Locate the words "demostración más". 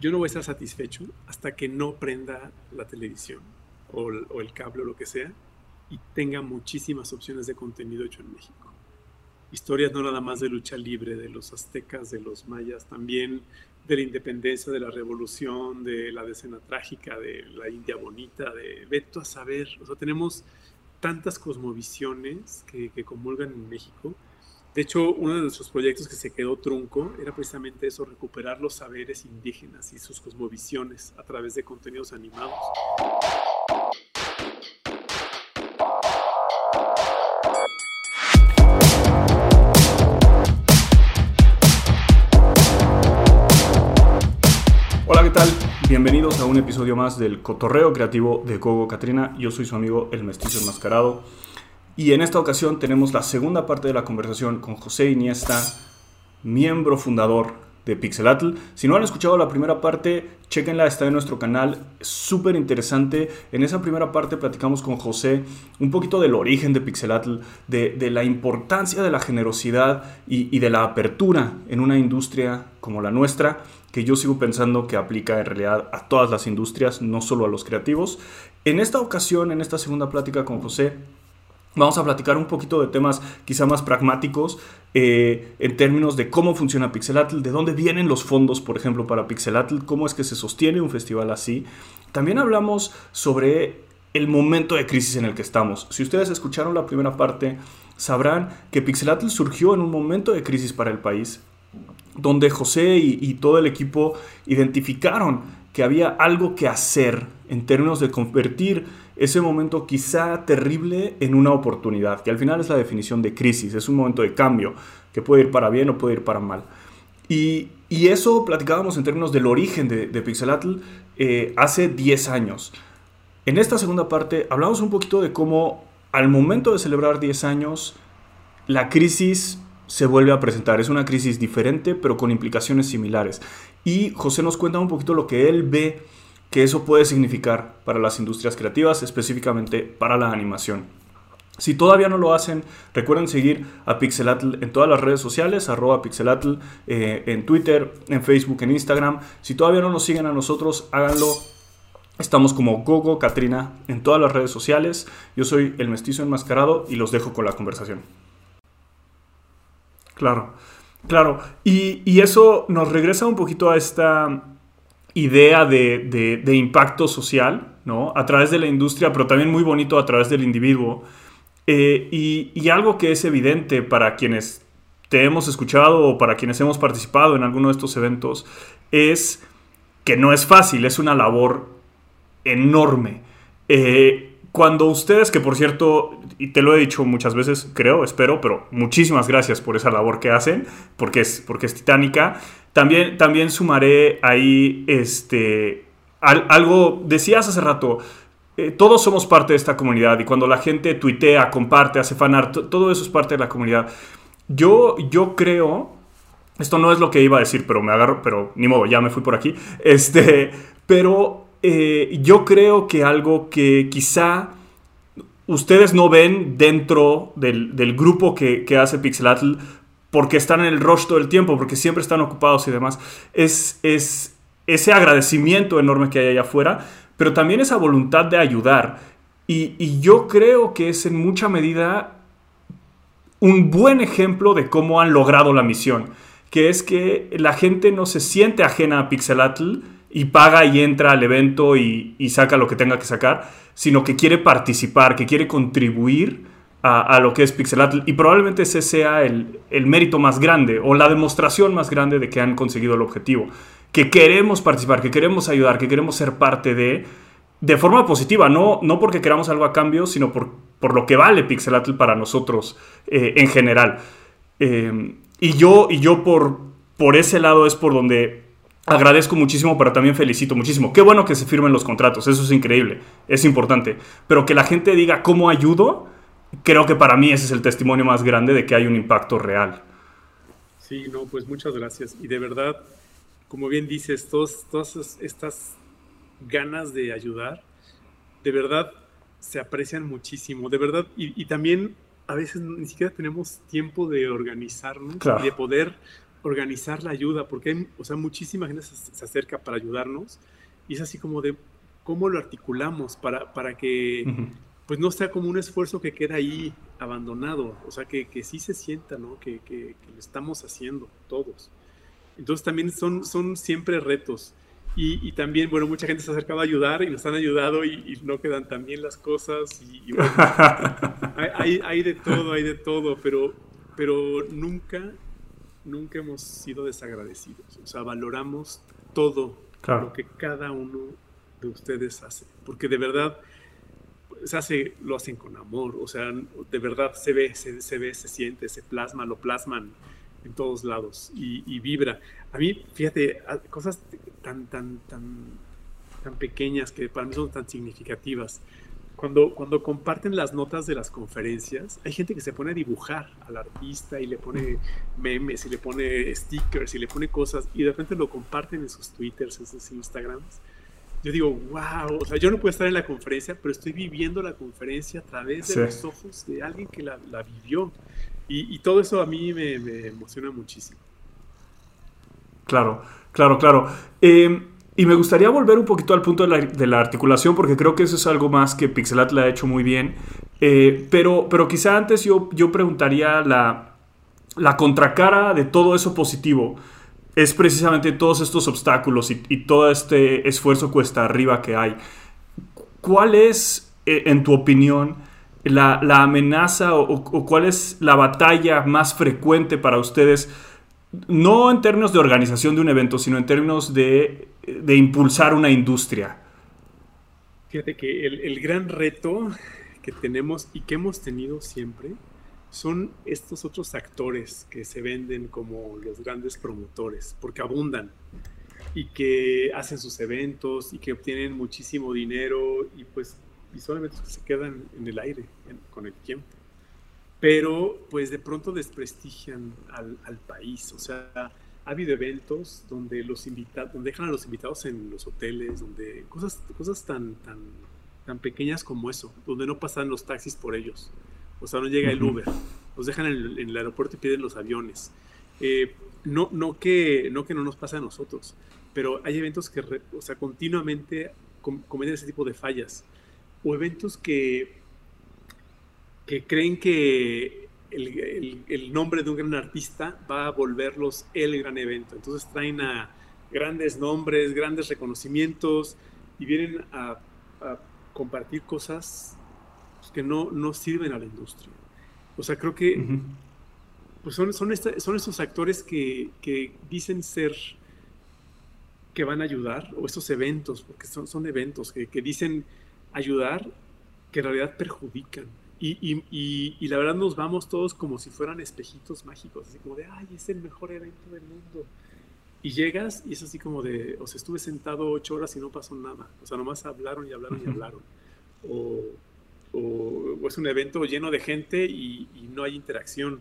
251.08-251.90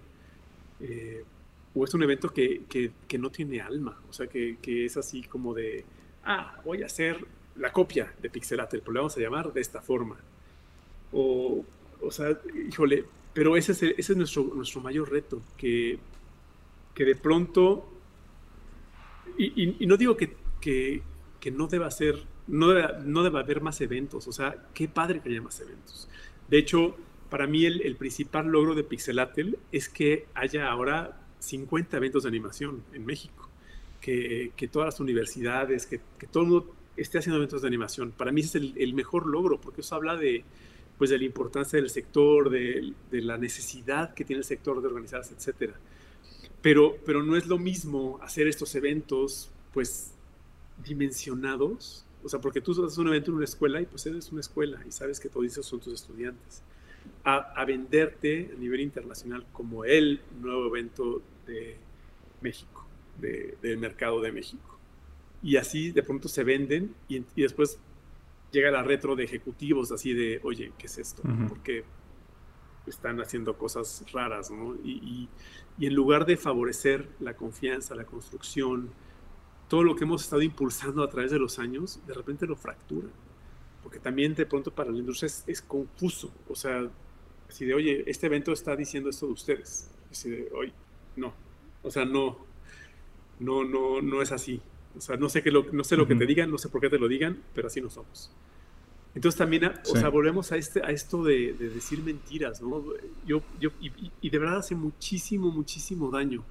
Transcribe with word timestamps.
Eh, 0.79 1.23
o 1.75 1.83
es 1.83 1.93
un 1.93 2.03
evento 2.03 2.29
que, 2.29 2.63
que, 2.69 3.17
no 3.17 3.29
tiene 3.29 3.61
alma, 3.61 3.99
o 4.09 4.13
sea, 4.13 4.27
que, 4.27 4.57
es 4.63 4.97
así 4.97 5.23
como 5.23 5.53
de, 5.53 5.85
ah, 6.23 6.59
voy 6.65 6.83
a 6.83 6.87
hacer 6.87 7.25
la 7.55 7.71
copia 7.71 8.13
de 8.21 8.29
Pixelatel, 8.29 8.81
pero 8.81 8.93
le 8.93 8.99
vamos 8.99 9.17
a 9.17 9.19
llamar 9.19 9.53
de 9.53 9.61
esta 9.61 9.81
forma. 9.81 10.17
O, 11.11 11.63
o 12.01 12.11
sea, 12.11 12.37
híjole, 12.67 13.05
pero 13.33 13.55
ese 13.55 13.93
es, 13.97 14.15
nuestro, 14.15 14.51
nuestro 14.55 14.81
mayor 14.81 15.11
reto, 15.11 15.41
que, 15.57 15.99
que 16.95 17.05
de 17.05 17.15
pronto, 17.15 17.87
y, 19.37 19.83
y, 19.83 19.85
no 19.85 19.95
digo 19.95 20.17
que, 20.17 20.35
que, 20.59 21.01
que 21.39 21.51
no 21.51 21.67
deba 21.67 21.89
ser, 21.91 22.23
no 22.49 22.69
deba, 22.69 22.99
no 23.05 23.23
deba 23.23 23.39
haber 23.39 23.61
más 23.61 23.79
eventos, 23.81 24.27
o 24.27 24.31
sea, 24.31 24.67
qué 24.73 24.87
padre 24.87 25.21
que 25.21 25.29
haya 25.29 25.41
más 25.41 25.59
eventos, 25.61 26.09
de 26.49 26.57
hecho, 26.57 26.95
para 27.29 27.45
mí 27.45 27.65
el, 27.65 27.95
principal 27.95 28.47
logro 28.47 28.73
de 28.73 28.83
Pixelatel 28.83 29.59
es 29.71 29.87
que 29.87 30.25
haya 30.33 30.69
ahora 30.69 31.21
50 31.39 31.95
eventos 31.97 32.23
de 32.23 32.29
animación 32.29 32.83
en 32.93 33.05
México, 33.05 33.47
que, 34.01 34.69
todas 34.71 34.87
las 34.87 34.99
universidades, 34.99 35.85
que, 35.85 35.99
todo 36.31 36.43
el 36.43 36.49
mundo 36.49 36.75
esté 36.97 37.19
haciendo 37.19 37.37
eventos 37.37 37.61
de 37.61 37.67
animación. 37.67 38.11
Para 38.11 38.31
mí 38.31 38.41
es 38.41 38.55
el, 38.55 38.93
mejor 38.95 39.27
logro, 39.27 39.61
porque 39.61 39.81
eso 39.81 39.95
habla 39.95 40.15
de, 40.15 40.43
pues, 40.97 41.11
de 41.11 41.19
la 41.19 41.25
importancia 41.25 41.79
del 41.79 41.91
sector, 41.91 42.49
de, 42.49 42.93
la 43.11 43.37
necesidad 43.37 44.13
que 44.15 44.25
tiene 44.25 44.39
el 44.39 44.45
sector 44.45 44.81
de 44.81 44.87
organizarse, 44.87 45.35
etc. 45.35 45.73
Pero, 46.63 46.97
pero 47.05 47.21
no 47.21 47.35
es 47.35 47.45
lo 47.45 47.59
mismo 47.59 48.19
hacer 48.23 48.47
estos 48.47 48.73
eventos, 48.73 49.51
pues, 49.71 50.13
dimensionados 50.83 52.05
o 52.23 52.29
sea, 52.29 52.39
porque 52.39 52.61
tú 52.61 52.71
haces 52.71 52.97
un 52.97 53.07
evento 53.07 53.31
en 53.31 53.37
una 53.37 53.45
escuela 53.45 53.81
y 53.81 53.85
pues 53.85 54.05
eres 54.05 54.31
una 54.31 54.41
escuela 54.41 54.79
y 54.87 54.91
sabes 54.91 55.19
que 55.19 55.29
todos 55.29 55.45
esos 55.45 55.65
son 55.65 55.79
tus 55.79 55.93
estudiantes. 55.93 56.61
A, 57.23 57.63
venderte 57.65 58.51
a 58.55 58.59
nivel 58.59 58.81
internacional 58.81 59.45
como 59.51 59.85
el 59.85 60.21
nuevo 60.41 60.67
evento 60.67 61.21
de 61.45 61.77
México, 62.41 62.87
del 63.19 63.77
mercado 63.77 64.19
de 64.21 64.31
México. 64.31 64.77
Y 65.43 65.57
así 65.57 65.91
de 65.91 66.01
pronto 66.03 66.27
se 66.27 66.43
venden 66.43 66.93
y, 67.07 67.23
después 67.35 67.79
llega 68.51 68.71
la 68.71 68.83
retro 68.83 69.15
de 69.15 69.23
ejecutivos 69.23 69.91
así 69.91 70.13
de, 70.13 70.39
oye, 70.43 70.71
¿qué 70.77 70.87
es 70.87 70.97
esto? 70.97 71.21
Porque 71.47 71.83
están 72.87 73.21
haciendo 73.21 73.55
cosas 73.57 74.03
raras, 74.11 74.49
¿no? 74.49 74.75
y 74.83 75.29
en 75.79 75.93
lugar 75.93 76.25
de 76.25 76.35
favorecer 76.35 77.07
la 77.19 77.35
confianza, 77.35 77.95
la 77.95 78.05
construcción, 78.05 78.89
todo 79.69 79.83
lo 79.83 79.95
que 79.95 80.03
hemos 80.03 80.23
estado 80.23 80.41
impulsando 80.41 81.03
a 81.03 81.09
través 81.09 81.31
de 81.31 81.39
los 81.39 81.59
años, 81.59 82.01
de 82.05 82.13
repente 82.13 82.45
lo 82.45 82.55
fractura. 82.55 83.07
Porque 83.83 83.99
también 83.99 84.35
de 84.35 84.45
pronto 84.45 84.71
para 84.71 84.91
la 84.91 84.97
industria 84.97 85.31
es, 85.47 85.61
confuso. 85.61 86.31
O 86.49 86.55
sea, 86.55 86.89
así 87.47 87.65
de, 87.65 87.73
oye, 87.73 88.03
este 88.07 88.25
evento 88.25 88.51
está 88.51 88.75
diciendo 88.75 89.09
esto 89.09 89.27
de 89.27 89.33
ustedes. 89.33 89.89
Así 90.11 90.29
de, 90.29 90.49
oye, 90.53 90.73
no. 91.15 91.33
O 91.83 91.89
sea, 91.89 92.03
no. 92.03 92.39
No, 93.39 93.63
no, 93.63 94.01
no 94.01 94.21
es 94.21 94.33
así. 94.33 94.59
O 94.97 95.01
sea, 95.01 95.15
no 95.15 95.29
sé, 95.29 95.41
qué 95.41 95.51
lo, 95.51 95.65
no 95.71 95.83
sé 95.83 95.95
lo 95.95 96.07
que 96.07 96.15
te 96.15 96.25
digan, 96.25 96.51
no 96.51 96.57
sé 96.57 96.67
por 96.67 96.81
qué 96.81 96.89
te 96.89 96.99
lo 96.99 97.07
digan, 97.07 97.41
pero 97.53 97.67
así 97.67 97.79
no 97.79 97.89
somos. 97.89 98.31
Entonces 99.15 99.37
también, 99.37 99.71
o 99.89 99.95
sea, 99.95 100.09
volvemos 100.09 100.51
a, 100.51 100.57
este, 100.57 100.83
a 100.83 100.91
esto 100.91 101.23
de, 101.23 101.53
decir 101.53 102.01
mentiras, 102.03 102.61
¿no? 102.61 102.83
Yo, 103.25 103.41
yo, 103.59 103.69
y, 103.81 104.29
de 104.29 104.39
verdad 104.39 104.57
hace 104.57 104.75
muchísimo, 104.75 105.51
muchísimo 105.51 106.11
daño. 106.11 106.43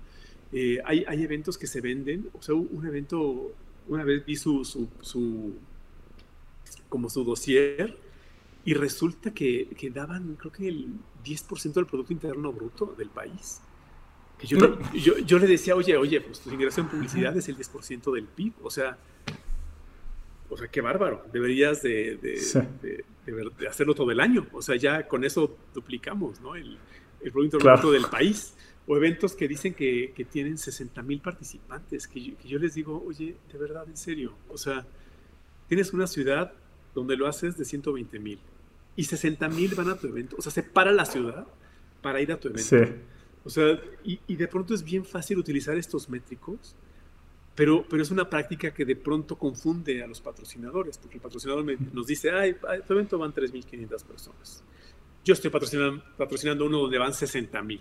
Eh, 0.52 0.78
hay, 0.84 1.04
hay, 1.06 1.22
eventos 1.22 1.58
que 1.58 1.66
se 1.66 1.80
venden, 1.80 2.30
o 2.32 2.42
sea, 2.42 2.54
un 2.54 2.86
evento, 2.86 3.52
una 3.86 4.02
vez 4.04 4.24
vi 4.24 4.36
su, 4.36 4.64
su, 4.64 4.88
su 5.02 5.54
como 6.88 7.10
su 7.10 7.22
dossier, 7.24 7.98
y 8.64 8.74
resulta 8.74 9.32
que, 9.32 9.68
que, 9.76 9.90
daban, 9.90 10.36
creo 10.36 10.52
que 10.52 10.68
el 10.68 10.88
10% 11.24 11.72
del 11.72 11.86
Producto 11.86 12.12
Interno 12.12 12.52
Bruto 12.52 12.94
del 12.96 13.08
país. 13.08 13.60
Que 14.38 14.46
yo, 14.46 14.58
le, 14.58 14.76
yo, 15.00 15.18
yo, 15.18 15.38
le 15.38 15.46
decía, 15.46 15.74
oye, 15.74 15.96
oye, 15.96 16.20
pues 16.20 16.40
tu 16.40 16.50
ingreso 16.50 16.80
en 16.80 16.88
publicidad 16.88 17.36
es 17.36 17.48
el 17.48 17.56
10% 17.56 18.12
del 18.12 18.24
PIB. 18.24 18.52
O 18.62 18.70
sea, 18.70 18.98
o 20.50 20.56
sea, 20.56 20.68
qué 20.68 20.80
bárbaro. 20.80 21.24
Deberías 21.32 21.82
de, 21.82 22.16
de, 22.16 23.04
de, 23.26 23.68
hacerlo 23.68 23.94
todo 23.94 24.10
el 24.10 24.20
año. 24.20 24.46
O 24.52 24.62
sea, 24.62 24.76
ya 24.76 25.06
con 25.06 25.24
eso 25.24 25.56
duplicamos, 25.74 26.40
¿no? 26.40 26.54
El, 26.54 26.78
el 27.20 27.32
Producto 27.32 27.56
Interno 27.56 27.72
Bruto 27.74 27.92
del 27.92 28.06
país. 28.06 28.54
O 28.88 28.96
eventos 28.96 29.36
que 29.36 29.46
dicen 29.46 29.74
que, 29.74 30.12
que 30.16 30.24
tienen 30.24 30.58
60 30.58 31.02
mil 31.02 31.20
participantes. 31.20 32.08
Que 32.08 32.20
yo, 32.20 32.38
que 32.38 32.48
yo 32.48 32.58
les 32.58 32.74
digo, 32.74 33.04
oye, 33.06 33.36
de 33.52 33.58
verdad, 33.58 33.86
en 33.86 33.96
serio. 33.96 34.32
O 34.48 34.56
sea, 34.56 34.84
tienes 35.68 35.92
una 35.92 36.06
ciudad 36.06 36.52
donde 36.94 37.16
lo 37.16 37.28
haces 37.28 37.56
de 37.56 37.64
120 37.64 38.18
mil 38.18 38.40
y 38.98 39.04
60 39.04 39.48
mil 39.50 39.74
van 39.76 39.90
a 39.90 39.96
tu 39.96 40.08
evento. 40.08 40.34
O 40.36 40.42
sea, 40.42 40.50
se 40.50 40.64
para 40.64 40.90
la 40.90 41.04
ciudad 41.04 41.46
para 42.02 42.20
ir 42.20 42.32
a 42.32 42.40
tu 42.40 42.48
evento. 42.48 42.68
Sí. 42.68 42.92
O 43.44 43.50
sea, 43.50 43.80
y, 44.02 44.36
de 44.36 44.48
pronto 44.48 44.74
es 44.74 44.82
bien 44.82 45.04
fácil 45.04 45.38
utilizar 45.38 45.76
estos 45.76 46.08
métricos, 46.08 46.74
pero, 47.54 47.86
pero 47.88 48.02
es 48.02 48.10
una 48.10 48.28
práctica 48.28 48.74
que 48.74 48.84
de 48.84 48.96
pronto 48.96 49.36
confunde 49.36 50.02
a 50.02 50.06
los 50.06 50.20
patrocinadores, 50.20 50.98
porque 50.98 51.16
el 51.16 51.20
patrocinador 51.20 51.64
nos 51.94 52.06
dice, 52.06 52.30
ay, 52.30 52.56
a 52.68 52.84
tu 52.84 52.92
evento 52.92 53.18
van 53.18 53.32
3.500 53.32 54.04
personas. 54.04 54.64
Yo 55.24 55.34
estoy 55.34 55.50
patrocinando, 55.50 56.02
patrocinando 56.16 56.66
uno 56.66 56.78
donde 56.80 56.98
van 56.98 57.12
60.000. 57.12 57.80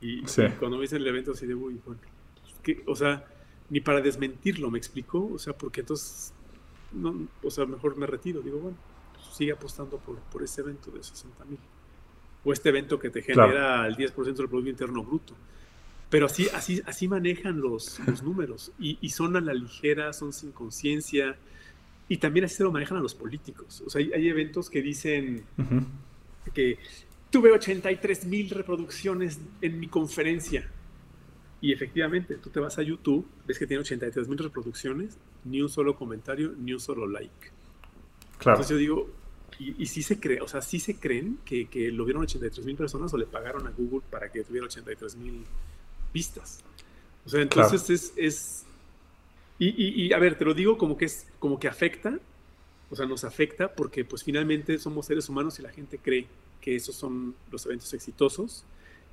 Y, 0.00 0.20
y, 0.20 0.50
cuando 0.58 0.76
me 0.76 0.82
dicen 0.82 1.00
el 1.00 1.06
evento, 1.06 1.32
así 1.32 1.46
de, 1.46 1.54
uy, 1.54 1.80
bueno, 1.84 2.00
o 2.86 2.96
sea, 2.96 3.24
ni 3.70 3.80
para 3.80 4.00
desmentirlo, 4.00 4.70
¿me 4.70 4.78
explicó? 4.78 5.30
O 5.32 5.38
sea, 5.38 5.56
porque 5.56 5.80
entonces 5.80 6.32
no, 6.92 7.28
o 7.42 7.50
sea, 7.50 7.66
mejor 7.66 7.96
me 7.96 8.06
retiro. 8.06 8.40
Digo, 8.40 8.58
bueno, 8.58 8.76
pues 9.14 9.36
sigue 9.36 9.52
apostando 9.52 9.98
por, 9.98 10.16
por 10.18 10.42
ese 10.42 10.60
evento 10.60 10.90
de 10.90 11.02
60 11.02 11.44
mil. 11.44 11.58
O 12.44 12.52
este 12.52 12.68
evento 12.68 12.98
que 12.98 13.10
te 13.10 13.22
genera 13.22 13.86
el 13.86 13.96
10% 13.96 14.14
del 14.14 14.48
Producto 14.48 14.70
Interno 14.70 15.02
Bruto. 15.02 15.34
Pero 16.08 16.26
así, 16.26 16.48
así, 16.54 16.80
así 16.86 17.08
manejan 17.08 17.60
los, 17.60 17.98
los 18.06 18.22
números. 18.22 18.72
Y, 18.78 18.98
y, 19.00 19.10
son 19.10 19.36
a 19.36 19.40
la 19.40 19.52
ligera, 19.52 20.12
son 20.12 20.32
sin 20.32 20.52
conciencia. 20.52 21.36
Y 22.08 22.18
también 22.18 22.44
así 22.44 22.56
se 22.56 22.62
lo 22.62 22.70
manejan 22.70 22.98
a 22.98 23.00
los 23.00 23.14
políticos. 23.14 23.82
O 23.84 23.90
sea, 23.90 24.00
hay, 24.00 24.12
hay 24.12 24.28
eventos 24.28 24.70
que 24.70 24.80
dicen 24.80 25.44
que 26.54 26.78
tuve 27.36 27.52
83 27.52 28.24
mil 28.24 28.48
reproducciones 28.48 29.38
en 29.60 29.78
mi 29.78 29.88
conferencia. 29.88 30.66
Y 31.60 31.70
efectivamente, 31.70 32.36
tú 32.36 32.48
te 32.48 32.60
vas 32.60 32.78
a 32.78 32.82
YouTube, 32.82 33.28
ves 33.46 33.58
que 33.58 33.66
tiene 33.66 33.82
83 33.82 34.26
mil 34.26 34.38
reproducciones, 34.38 35.18
ni 35.44 35.60
un 35.60 35.68
solo 35.68 35.94
comentario, 35.96 36.54
ni 36.56 36.72
un 36.72 36.80
solo 36.80 37.06
like. 37.06 37.50
Claro. 38.38 38.56
Entonces 38.56 38.70
yo 38.70 38.76
digo, 38.78 39.10
y, 39.58 39.82
y 39.82 39.84
sí 39.84 40.02
se 40.02 40.18
cree, 40.18 40.40
o 40.40 40.48
sea, 40.48 40.62
sí 40.62 40.80
se 40.80 40.98
creen 40.98 41.38
que, 41.44 41.66
que 41.66 41.92
lo 41.92 42.06
vieron 42.06 42.22
83 42.22 42.64
mil 42.64 42.74
personas 42.74 43.12
o 43.12 43.18
le 43.18 43.26
pagaron 43.26 43.66
a 43.66 43.70
Google 43.70 44.00
para 44.10 44.32
que 44.32 44.42
tuviera 44.42 44.64
83 44.64 45.16
mil 45.16 45.44
vistas. 46.14 46.64
O 47.26 47.28
sea, 47.28 47.42
entonces 47.42 47.90
es, 47.90 48.12
es 48.16 48.66
y, 49.58 50.06
y, 50.06 50.12
a 50.14 50.18
ver, 50.18 50.38
te 50.38 50.46
lo 50.46 50.54
digo 50.54 50.78
como 50.78 50.96
que 50.96 51.04
es, 51.04 51.26
como 51.38 51.60
que 51.60 51.68
afecta, 51.68 52.18
o 52.88 52.96
sea, 52.96 53.04
nos 53.04 53.24
afecta 53.24 53.74
porque 53.74 54.06
pues 54.06 54.24
finalmente 54.24 54.78
somos 54.78 55.04
seres 55.04 55.28
humanos 55.28 55.58
y 55.58 55.62
la 55.62 55.70
gente 55.70 55.98
cree 55.98 56.26
que 56.60 56.76
esos 56.76 56.94
son 56.94 57.34
los 57.50 57.64
eventos 57.66 57.92
exitosos. 57.94 58.64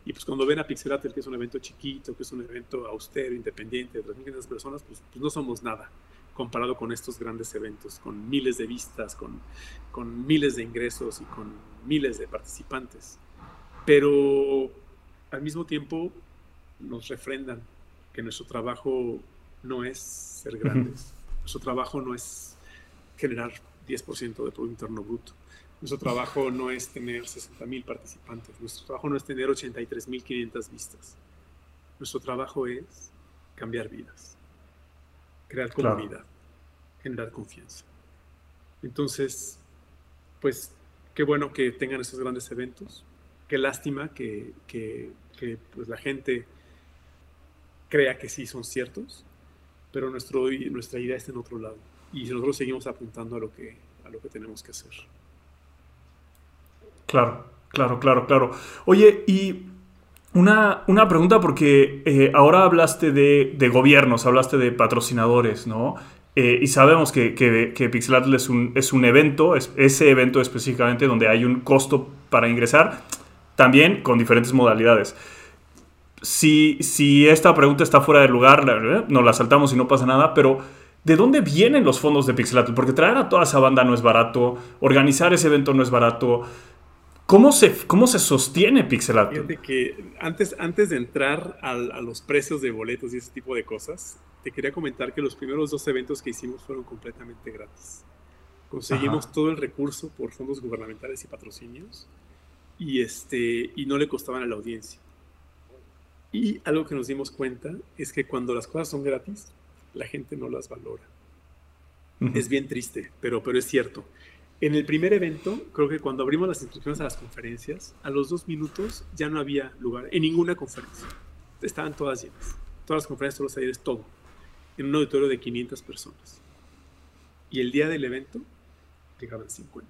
Y 0.05 0.11
pues 0.11 0.25
cuando 0.25 0.45
ven 0.45 0.59
a 0.59 0.67
Pixelatel, 0.67 1.13
que 1.13 1.21
es 1.21 1.27
un 1.27 1.35
evento 1.35 1.59
chiquito, 1.59 2.15
que 2.15 2.23
es 2.23 2.31
un 2.31 2.41
evento 2.41 2.87
austero, 2.87 3.33
independiente, 3.33 4.01
de 4.01 4.03
3.500 4.03 4.47
personas, 4.47 4.83
pues, 4.83 5.01
pues, 5.11 5.21
no 5.21 5.29
somos 5.29 5.63
nada 5.63 5.89
comparado 6.33 6.75
con 6.75 6.91
estos 6.91 7.19
grandes 7.19 7.53
eventos, 7.53 7.99
con 7.99 8.29
miles 8.29 8.57
de 8.57 8.65
vistas, 8.65 9.15
con, 9.15 9.39
con 9.91 10.25
miles 10.25 10.55
de 10.55 10.63
ingresos 10.63 11.21
y 11.21 11.25
con 11.25 11.53
miles 11.85 12.17
de 12.17 12.27
participantes. 12.27 13.19
Pero 13.85 14.71
al 15.29 15.41
mismo 15.41 15.65
tiempo 15.65 16.11
nos 16.79 17.07
refrendan 17.07 17.61
que 18.11 18.23
nuestro 18.23 18.45
trabajo 18.45 19.19
no 19.61 19.83
es 19.83 19.99
ser 19.99 20.57
grandes, 20.57 21.13
nuestro 21.39 21.61
trabajo 21.61 22.01
no 22.01 22.15
es 22.15 22.57
generar 23.15 23.53
10% 23.87 24.19
de 24.19 24.33
Producto 24.33 24.65
Interno 24.65 25.03
Bruto 25.03 25.33
nuestro 25.83 25.99
trabajo 25.99 26.49
no 26.49 26.71
es 26.71 26.87
tener 26.87 27.23
60.000 27.23 27.83
participantes, 27.83 28.57
nuestro 28.61 28.85
trabajo 28.85 29.09
no 29.09 29.17
es 29.17 29.25
tener 29.25 29.49
83.500 29.49 30.71
vistas. 30.71 31.17
Nuestro 31.99 32.21
trabajo 32.21 32.67
es 32.67 33.11
cambiar 33.53 33.89
vidas, 33.89 34.37
crear 35.49 35.73
comunidad, 35.73 36.23
generar 37.01 37.31
confianza. 37.31 37.83
Entonces, 38.81 39.59
pues 40.39 40.71
qué 41.13 41.23
bueno 41.23 41.51
que 41.51 41.73
tengan 41.73 41.99
estos 41.99 42.17
grandes 42.17 42.49
eventos, 42.49 43.03
qué 43.49 43.57
lástima 43.57 44.13
que, 44.13 44.53
pues, 45.75 45.89
la 45.89 45.97
gente 45.97 46.45
crea 47.89 48.17
que 48.17 48.29
sí 48.29 48.47
son 48.47 48.63
ciertos, 48.63 49.25
pero 49.91 50.09
nuestro, 50.09 50.49
nuestra 50.49 51.01
idea 51.01 51.17
está 51.17 51.33
en 51.33 51.39
otro 51.39 51.59
lado 51.59 51.77
y 52.13 52.23
nosotros 52.23 52.55
seguimos 52.55 52.87
apuntando 52.87 53.35
a 53.35 53.39
lo 53.39 53.53
que, 53.53 53.75
a 54.05 54.09
lo 54.09 54.21
que 54.21 54.29
tenemos 54.29 54.63
que 54.63 54.71
hacer. 54.71 54.93
Claro, 57.13 57.43
claro, 57.69 57.99
claro, 57.99 58.25
claro. 58.25 58.51
Oye, 58.85 59.23
y 59.27 59.67
una, 60.33 60.81
una 60.87 61.07
pregunta 61.07 61.39
porque 61.39 62.01
eh, 62.05 62.31
ahora 62.33 62.63
hablaste 62.63 63.11
de, 63.11 63.69
gobiernos, 63.71 64.25
hablaste 64.25 64.57
de 64.57 64.71
patrocinadores, 64.71 65.67
¿no? 65.67 65.93
Eh, 66.35 66.57
y 66.59 66.65
sabemos 66.65 67.11
que, 67.11 67.35
que, 67.35 67.89
Pixelatl 67.89 68.33
es 68.33 68.49
un, 68.49 68.71
es 68.73 68.93
un 68.93 69.05
evento, 69.05 69.55
es, 69.55 69.71
ese 69.77 70.09
evento 70.09 70.41
específicamente 70.41 71.05
donde 71.05 71.27
hay 71.27 71.45
un 71.45 71.59
costo 71.59 72.09
para 72.31 72.49
ingresar, 72.49 73.03
también 73.55 74.01
con 74.01 74.17
diferentes 74.17 74.51
modalidades. 74.51 75.15
Si, 76.23 76.79
si 76.81 77.27
esta 77.27 77.53
pregunta 77.53 77.83
está 77.83 78.01
fuera 78.01 78.21
de 78.21 78.27
lugar, 78.27 78.65
nos 79.07 79.23
la 79.23 79.33
saltamos 79.33 79.71
y 79.71 79.75
no 79.75 79.87
pasa 79.87 80.07
nada, 80.07 80.33
pero 80.33 80.57
¿de 81.03 81.15
dónde 81.15 81.41
vienen 81.41 81.83
los 81.83 81.99
fondos 81.99 82.25
de 82.25 82.33
Pixelatl? 82.33 82.73
Porque 82.73 82.93
traer 82.93 83.17
a 83.17 83.29
toda 83.29 83.43
esa 83.43 83.59
banda 83.59 83.83
no 83.83 83.93
es 83.93 84.01
barato, 84.01 84.57
organizar 84.79 85.31
ese 85.31 85.45
evento 85.45 85.75
no 85.75 85.83
es 85.83 85.91
barato. 85.91 86.41
¿Cómo 87.33 87.51
se, 87.51 87.75
¿Cómo 87.87 88.05
se 88.05 88.19
sostiene 88.19 88.83
Pixelato? 88.83 89.31
Fíjate 89.31 89.57
que 89.57 90.13
antes, 90.19 90.55
antes 90.59 90.91
de 90.91 90.97
entrar 90.97 91.57
a, 91.63 91.73
los 91.73 92.21
precios 92.21 92.61
de 92.61 92.69
boletos 92.69 93.11
y 93.11 93.17
ese 93.17 93.31
tipo 93.31 93.55
de 93.55 93.63
cosas, 93.63 94.19
te 94.43 94.51
quería 94.51 94.71
comentar 94.71 95.15
que 95.15 95.19
los 95.19 95.35
primeros 95.35 95.71
dos 95.71 95.87
eventos 95.87 96.21
que 96.21 96.29
hicimos 96.29 96.61
fueron 96.61 96.83
completamente 96.83 97.49
gratis. 97.49 98.03
Conseguimos 98.69 99.31
todo 99.31 99.49
el 99.49 99.57
recurso 99.57 100.09
por 100.09 100.31
fondos 100.31 100.61
gubernamentales 100.61 101.23
y 101.23 101.27
patrocinios 101.27 102.07
y, 102.77 103.01
este, 103.01 103.71
y 103.75 103.87
no 103.87 103.97
le 103.97 104.07
costaban 104.07 104.43
a 104.43 104.45
la 104.45 104.53
audiencia. 104.53 104.99
Y 106.31 106.61
algo 106.65 106.85
que 106.85 106.93
nos 106.93 107.07
dimos 107.07 107.31
cuenta 107.31 107.71
es 107.97 108.13
que 108.13 108.27
cuando 108.27 108.53
las 108.53 108.67
cosas 108.67 108.89
son 108.89 109.03
gratis, 109.03 109.51
la 109.95 110.05
gente 110.05 110.37
no 110.37 110.49
las 110.49 110.69
valora. 110.69 111.01
Es 112.35 112.47
bien 112.47 112.67
triste, 112.67 113.11
pero, 113.19 113.41
pero 113.41 113.57
es 113.57 113.65
cierto. 113.65 114.05
En 114.63 114.75
el 114.75 114.85
primer 114.85 115.11
evento, 115.11 115.61
creo 115.73 115.89
que 115.89 115.99
cuando 115.99 116.23
abrimos 116.23 116.47
las 116.47 116.61
inscripciones 116.61 117.01
a 117.01 117.03
las 117.03 117.17
conferencias, 117.17 117.93
a 118.01 118.09
los 118.09 118.29
dos 118.29 118.47
minutos 118.47 119.03
ya 119.13 119.27
no 119.27 119.41
había 119.41 119.73
lugar 119.81 120.07
en 120.09 120.21
ninguna 120.21 120.55
conferencia. 120.55 121.05
Estaban 121.61 121.93
todas 121.93 122.23
llenas. 122.23 122.55
Todas 122.85 123.03
las 123.03 123.07
conferencias, 123.07 123.39
todos 123.39 123.51
los 123.51 123.55
talleres, 123.55 123.79
todo. 123.79 124.05
En 124.77 124.85
un 124.85 124.95
auditorio 124.95 125.27
de 125.27 125.37
500 125.37 125.81
personas. 125.81 126.39
Y 127.51 127.59
el 127.59 127.73
día 127.73 127.89
del 127.89 128.05
evento 128.05 128.39
llegaban 129.19 129.49
50. 129.49 129.85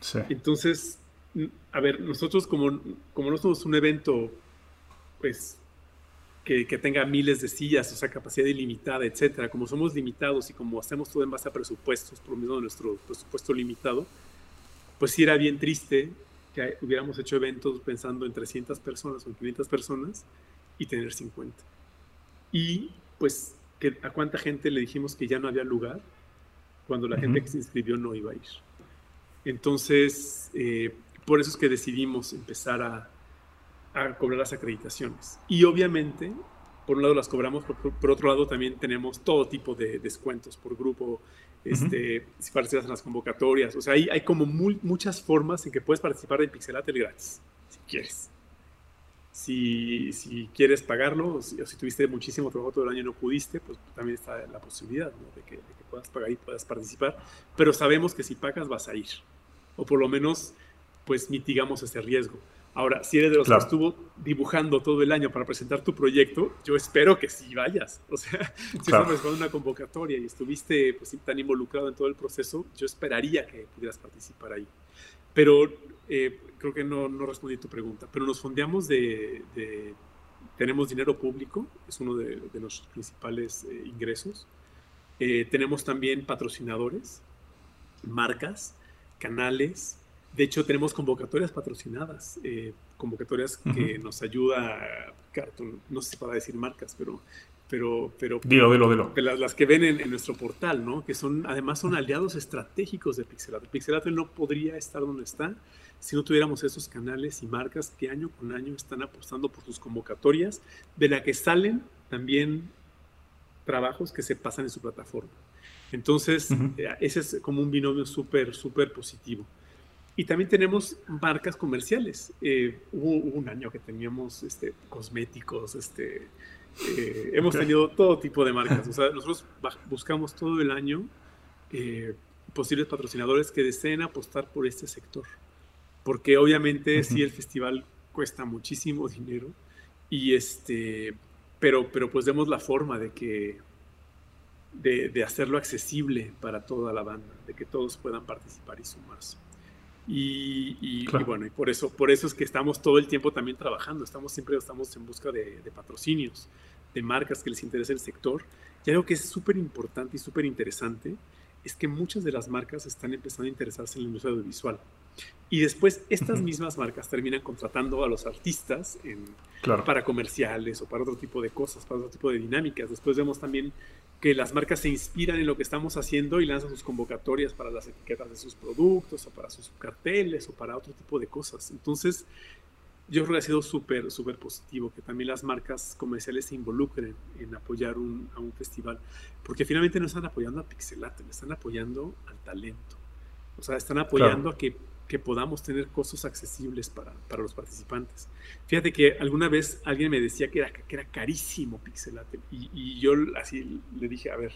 Sí. 0.00 0.20
Entonces, 0.28 1.00
a 1.72 1.80
ver, 1.80 2.02
nosotros 2.02 2.46
como, 2.46 2.80
como 3.14 3.32
no 3.32 3.36
somos 3.36 3.64
un 3.64 3.74
evento, 3.74 4.30
pues 5.18 5.58
que, 6.44 6.78
tenga 6.78 7.04
miles 7.06 7.40
de 7.40 7.48
sillas, 7.48 7.90
o 7.92 7.96
sea, 7.96 8.10
capacidad 8.10 8.46
ilimitada, 8.46 9.06
etcétera. 9.06 9.48
Como 9.48 9.66
somos 9.66 9.94
limitados 9.94 10.50
y 10.50 10.52
como 10.52 10.78
hacemos 10.78 11.10
todo 11.10 11.22
en 11.24 11.30
base 11.30 11.48
a 11.48 11.52
presupuestos, 11.52 12.20
por 12.20 12.36
lo 12.36 12.56
de 12.56 12.60
nuestro 12.60 12.96
presupuesto 12.96 13.54
limitado, 13.54 14.06
pues 14.98 15.12
sí 15.12 15.22
era 15.22 15.36
bien 15.36 15.58
triste 15.58 16.10
que 16.54 16.76
hubiéramos 16.82 17.18
hecho 17.18 17.36
eventos 17.36 17.80
pensando 17.80 18.26
en 18.26 18.32
300 18.32 18.78
personas 18.78 19.26
o 19.26 19.30
en 19.30 19.34
500 19.36 19.68
personas 19.68 20.24
y 20.78 20.86
tener 20.86 21.12
50. 21.12 21.56
Y 22.52 22.90
pues, 23.18 23.54
que, 23.80 23.96
¿a 24.02 24.10
cuánta 24.10 24.38
gente 24.38 24.70
le 24.70 24.80
dijimos 24.80 25.16
que 25.16 25.26
ya 25.26 25.38
no 25.38 25.48
había 25.48 25.64
lugar 25.64 26.00
cuando 26.86 27.08
la 27.08 27.18
gente 27.18 27.40
que 27.40 27.48
se 27.48 27.56
inscribió 27.56 27.96
no 27.96 28.14
iba 28.14 28.32
a 28.32 28.34
ir? 28.34 28.42
Entonces, 29.46 30.50
eh, 30.52 30.94
por 31.24 31.40
eso 31.40 31.50
es 31.50 31.56
que 31.56 31.70
decidimos 31.70 32.34
empezar 32.34 32.82
a, 32.82 33.10
a 33.94 34.16
cobrar 34.18 34.38
las 34.38 34.52
acreditaciones. 34.52 35.38
Y 35.48 35.64
obviamente 35.64 36.32
por 36.86 36.96
un 36.96 37.02
lado 37.02 37.14
las 37.14 37.28
cobramos, 37.28 37.64
por, 37.64 37.76
por, 37.76 38.10
otro 38.10 38.28
lado 38.28 38.46
también 38.46 38.76
tenemos 38.78 39.20
todo 39.20 39.48
tipo 39.48 39.74
de 39.74 39.98
descuentos 39.98 40.56
por 40.56 40.76
grupo, 40.76 41.20
este, 41.64 42.26
si 42.38 42.52
participas 42.52 42.84
en 42.84 42.90
las 42.90 43.02
convocatorias. 43.02 43.74
O 43.76 43.80
sea, 43.80 43.94
hay, 43.94 44.08
hay 44.10 44.22
como 44.22 44.44
muchas 44.46 45.22
formas 45.22 45.64
en 45.66 45.72
que 45.72 45.80
puedes 45.80 46.00
participar 46.00 46.42
en 46.42 46.50
Pixelatel 46.50 46.98
gratis, 46.98 47.40
si 47.70 47.78
quieres. 47.88 48.30
Si, 49.32 50.12
si 50.12 50.48
quieres 50.54 50.82
pagarlo, 50.82 51.36
o 51.36 51.42
si, 51.42 51.56
tuviste 51.76 52.06
muchísimo 52.06 52.50
trabajo 52.50 52.70
todo 52.70 52.84
el 52.84 52.90
año 52.90 53.00
y 53.00 53.04
no 53.04 53.12
pudiste, 53.12 53.60
pues 53.60 53.78
también 53.96 54.16
está 54.16 54.46
la 54.46 54.60
posibilidad 54.60 55.10
de, 55.10 55.42
que, 55.42 55.56
de, 55.56 55.62
que, 55.62 55.84
puedas 55.90 56.08
pagar 56.08 56.30
y 56.30 56.36
puedas 56.36 56.64
participar. 56.64 57.16
Pero 57.56 57.72
sabemos 57.72 58.14
que 58.14 58.22
si 58.22 58.34
pagas 58.34 58.68
vas 58.68 58.88
a 58.88 58.94
ir. 58.94 59.08
O 59.76 59.84
por 59.84 59.98
lo 59.98 60.08
menos, 60.08 60.54
pues 61.04 61.30
mitigamos 61.30 61.82
ese 61.82 62.00
riesgo. 62.00 62.38
Ahora, 62.74 63.04
si 63.04 63.18
eres 63.18 63.30
de 63.30 63.36
los 63.36 63.48
que 63.48 63.56
estuvo 63.56 63.94
dibujando 64.16 64.82
todo 64.82 65.00
el 65.02 65.12
año 65.12 65.30
para 65.30 65.44
presentar 65.44 65.82
tu 65.82 65.94
proyecto, 65.94 66.56
yo 66.64 66.74
espero 66.74 67.18
que 67.18 67.28
sí 67.28 67.54
vayas. 67.54 68.02
O 68.10 68.16
sea, 68.16 68.52
si 68.56 68.78
claro. 68.78 69.12
estás 69.12 69.32
una 69.32 69.48
convocatoria 69.48 70.18
y 70.18 70.24
estuviste 70.24 70.94
pues, 70.94 71.16
tan 71.24 71.38
involucrado 71.38 71.88
en 71.88 71.94
todo 71.94 72.08
el 72.08 72.16
proceso, 72.16 72.66
yo 72.76 72.86
esperaría 72.86 73.46
que 73.46 73.66
pudieras 73.74 73.98
participar 73.98 74.54
ahí. 74.54 74.66
Pero 75.32 75.72
eh, 76.08 76.40
creo 76.58 76.74
que 76.74 76.84
no, 76.84 77.08
no, 77.08 77.26
respondí 77.26 77.56
tu 77.56 77.68
pregunta, 77.68 78.08
pero 78.10 78.26
nos 78.26 78.40
fondeamos 78.40 78.88
de, 78.88 79.42
tenemos 80.56 80.88
dinero 80.88 81.18
público, 81.18 81.66
es 81.88 82.00
uno 82.00 82.16
de, 82.16 82.36
de 82.52 82.60
nuestros 82.60 82.88
principales 82.88 83.64
eh, 83.64 83.82
ingresos. 83.84 84.46
Eh, 85.20 85.46
tenemos 85.50 85.84
también 85.84 86.26
patrocinadores, 86.26 87.22
marcas, 88.02 88.76
canales, 89.18 90.03
de 90.36 90.44
hecho, 90.44 90.64
tenemos 90.64 90.92
convocatorias 90.92 91.52
patrocinadas, 91.52 92.40
eh, 92.42 92.72
convocatorias 92.96 93.56
que 93.56 93.98
nos 93.98 94.20
ayuda, 94.22 95.14
Cartoon, 95.32 95.80
no 95.88 96.02
sé 96.02 96.10
si 96.10 96.16
para 96.16 96.34
decir 96.34 96.54
marcas, 96.54 96.94
pero... 96.98 97.20
Pero, 97.66 98.12
pero 98.20 98.40
dilo, 98.44 98.70
dilo, 98.70 98.90
dilo. 98.90 99.12
Las, 99.16 99.40
las 99.40 99.54
que 99.54 99.64
ven 99.64 99.82
en, 99.82 100.10
nuestro 100.10 100.34
portal, 100.34 100.84
¿no? 100.84 101.04
Que 101.04 101.14
son, 101.14 101.46
además 101.46 101.80
son 101.80 101.96
aliados 101.96 102.34
estratégicos 102.34 103.16
de 103.16 103.24
Pixelatel. 103.24 103.68
Pixelatel 103.70 104.14
no 104.14 104.28
podría 104.28 104.76
estar 104.76 105.00
donde 105.00 105.24
está 105.24 105.56
si 105.98 106.14
no 106.14 106.22
tuviéramos 106.22 106.62
esos 106.62 106.86
canales 106.86 107.42
y 107.42 107.46
marcas 107.46 107.90
que 107.98 108.10
año 108.10 108.28
con 108.38 108.52
año 108.52 108.74
están 108.74 109.02
apostando 109.02 109.48
por 109.48 109.64
sus 109.64 109.80
convocatorias, 109.80 110.60
de 110.96 111.08
la 111.08 111.22
que 111.22 111.32
salen 111.32 111.82
también 112.10 112.68
trabajos 113.64 114.12
que 114.12 114.22
se 114.22 114.36
pasan 114.36 114.66
en 114.66 114.70
su 114.70 114.80
plataforma. 114.80 115.30
Entonces, 115.90 116.50
eh, 116.76 116.94
ese 117.00 117.20
es 117.20 117.38
como 117.40 117.62
un 117.62 117.70
binomio 117.70 118.04
súper, 118.04 118.54
súper 118.54 118.92
positivo. 118.92 119.46
Y 120.16 120.24
también 120.24 120.48
tenemos 120.48 120.96
marcas 121.08 121.56
comerciales. 121.56 122.32
Eh, 122.40 122.80
hubo, 122.92 123.10
un 123.36 123.48
año 123.48 123.70
que 123.70 123.80
teníamos 123.80 124.42
este, 124.44 124.72
cosméticos, 124.88 125.74
este, 125.74 126.28
eh, 126.96 127.30
hemos 127.32 127.56
tenido 127.56 127.88
todo 127.96 128.18
tipo 128.18 128.44
de 128.44 128.52
marcas. 128.52 128.86
O 128.86 128.92
sea, 128.92 129.10
nosotros 129.10 129.44
buscamos 129.88 130.34
todo 130.34 130.60
el 130.60 130.70
año 130.70 131.04
eh, 131.72 132.14
posibles 132.52 132.86
patrocinadores 132.86 133.50
que 133.50 133.62
deseen 133.62 134.02
apostar 134.02 134.48
por 134.52 134.66
este 134.66 134.86
sector. 134.86 135.24
Porque 136.04 136.36
obviamente 136.36 137.02
sí 137.02 137.22
el 137.22 137.30
festival 137.30 137.84
cuesta 138.12 138.44
muchísimo 138.44 139.08
dinero, 139.08 139.48
y 140.10 140.34
este, 140.34 141.14
pero, 141.58 141.90
pero 141.90 142.10
pues 142.10 142.26
demos 142.26 142.46
la 142.46 142.60
forma 142.60 142.98
de 142.98 143.10
que 143.10 143.58
de, 144.72 145.08
de 145.08 145.24
hacerlo 145.24 145.56
accesible 145.56 146.32
para 146.40 146.66
toda 146.66 146.92
la 146.92 147.02
banda, 147.02 147.34
de 147.46 147.54
que 147.54 147.64
todos 147.64 147.96
puedan 147.96 148.24
participar 148.24 148.78
y 148.78 148.84
sumarse. 148.84 149.38
Y, 150.06 151.06
bueno, 151.24 151.46
y 151.46 151.50
por 151.50 151.70
eso, 151.70 151.88
por 151.88 152.10
eso 152.10 152.26
es 152.26 152.34
que 152.34 152.44
estamos 152.44 152.82
todo 152.82 152.98
el 152.98 153.06
tiempo 153.06 153.32
también 153.32 153.56
trabajando, 153.56 154.04
estamos 154.04 154.32
siempre 154.32 154.56
estamos 154.56 154.94
en 154.96 155.06
busca 155.06 155.32
de, 155.32 155.62
patrocinios, 155.74 156.48
de 156.92 157.02
marcas 157.02 157.42
que 157.42 157.50
les 157.50 157.62
interese 157.62 157.92
el 157.92 158.00
sector. 158.00 158.44
Y 158.84 158.90
algo 158.90 159.06
que 159.06 159.14
es 159.14 159.22
súper 159.22 159.56
importante 159.56 160.16
y 160.16 160.18
súper 160.18 160.44
interesante 160.44 161.16
es 161.64 161.74
que 161.74 161.88
muchas 161.88 162.22
de 162.22 162.32
las 162.32 162.48
marcas 162.48 162.84
están 162.84 163.14
empezando 163.14 163.44
a 163.44 163.48
interesarse 163.48 163.98
en 163.98 164.04
la 164.04 164.08
industria 164.08 164.32
audiovisual. 164.32 164.78
Y 165.48 165.60
después 165.60 166.02
estas 166.10 166.42
mismas 166.42 166.76
marcas 166.76 167.08
terminan 167.08 167.40
contratando 167.40 168.04
a 168.04 168.08
los 168.08 168.26
artistas 168.26 168.98
en, 169.04 169.24
para 169.84 170.04
comerciales 170.04 170.82
o 170.82 170.86
para 170.86 171.04
otro 171.04 171.16
tipo 171.16 171.40
de 171.40 171.50
cosas, 171.50 171.86
para 171.86 172.00
otro 172.00 172.10
tipo 172.10 172.30
de 172.30 172.38
dinámicas. 172.38 172.90
Después 172.90 173.16
vemos 173.16 173.38
también 173.38 173.72
que 174.24 174.34
las 174.34 174.54
marcas 174.54 174.80
se 174.80 174.88
inspiran 174.88 175.38
en 175.38 175.44
lo 175.44 175.54
que 175.54 175.62
estamos 175.62 175.98
haciendo 175.98 176.40
y 176.40 176.46
lanzan 176.46 176.70
sus 176.70 176.82
convocatorias 176.82 177.52
para 177.52 177.70
las 177.70 177.88
etiquetas 177.88 178.30
de 178.30 178.36
sus 178.36 178.54
productos 178.54 179.26
o 179.26 179.30
para 179.30 179.50
sus 179.50 179.70
carteles 179.78 180.48
o 180.48 180.52
para 180.52 180.78
otro 180.78 180.94
tipo 180.94 181.18
de 181.18 181.26
cosas. 181.26 181.70
Entonces, 181.70 182.24
yo 183.06 183.22
creo 183.22 183.34
que 183.34 183.38
ha 183.40 183.42
sido 183.42 183.60
súper, 183.60 184.10
súper 184.10 184.38
positivo 184.38 184.90
que 184.96 185.02
también 185.02 185.28
las 185.28 185.44
marcas 185.44 185.94
comerciales 185.98 186.46
se 186.46 186.54
involucren 186.54 187.14
en 187.38 187.54
apoyar 187.54 187.98
un, 187.98 188.30
a 188.34 188.40
un 188.40 188.50
festival, 188.54 188.98
porque 189.42 189.66
finalmente 189.66 190.00
no 190.00 190.06
están 190.06 190.24
apoyando 190.24 190.58
a 190.58 190.64
Pixelate, 190.64 191.22
están 191.28 191.52
apoyando 191.52 192.14
al 192.26 192.38
talento. 192.38 192.96
O 193.58 193.62
sea, 193.62 193.76
están 193.76 193.98
apoyando 193.98 194.48
a 194.48 194.56
que 194.56 194.74
que 195.08 195.18
podamos 195.18 195.62
tener 195.62 195.88
costos 195.88 196.24
accesibles 196.24 196.88
para, 196.88 197.12
para, 197.28 197.42
los 197.42 197.54
participantes. 197.54 198.28
Fíjate 198.66 198.92
que 198.92 199.18
alguna 199.18 199.48
vez 199.48 199.80
alguien 199.84 200.10
me 200.10 200.20
decía 200.20 200.50
que 200.50 200.60
era, 200.60 200.72
que 200.72 200.94
era 200.94 201.04
carísimo 201.04 201.78
Pixelate 201.78 202.40
y, 202.50 202.70
y 202.72 203.00
yo 203.00 203.12
así 203.36 203.80
le 203.98 204.08
dije, 204.08 204.30
a 204.30 204.36
ver, 204.36 204.52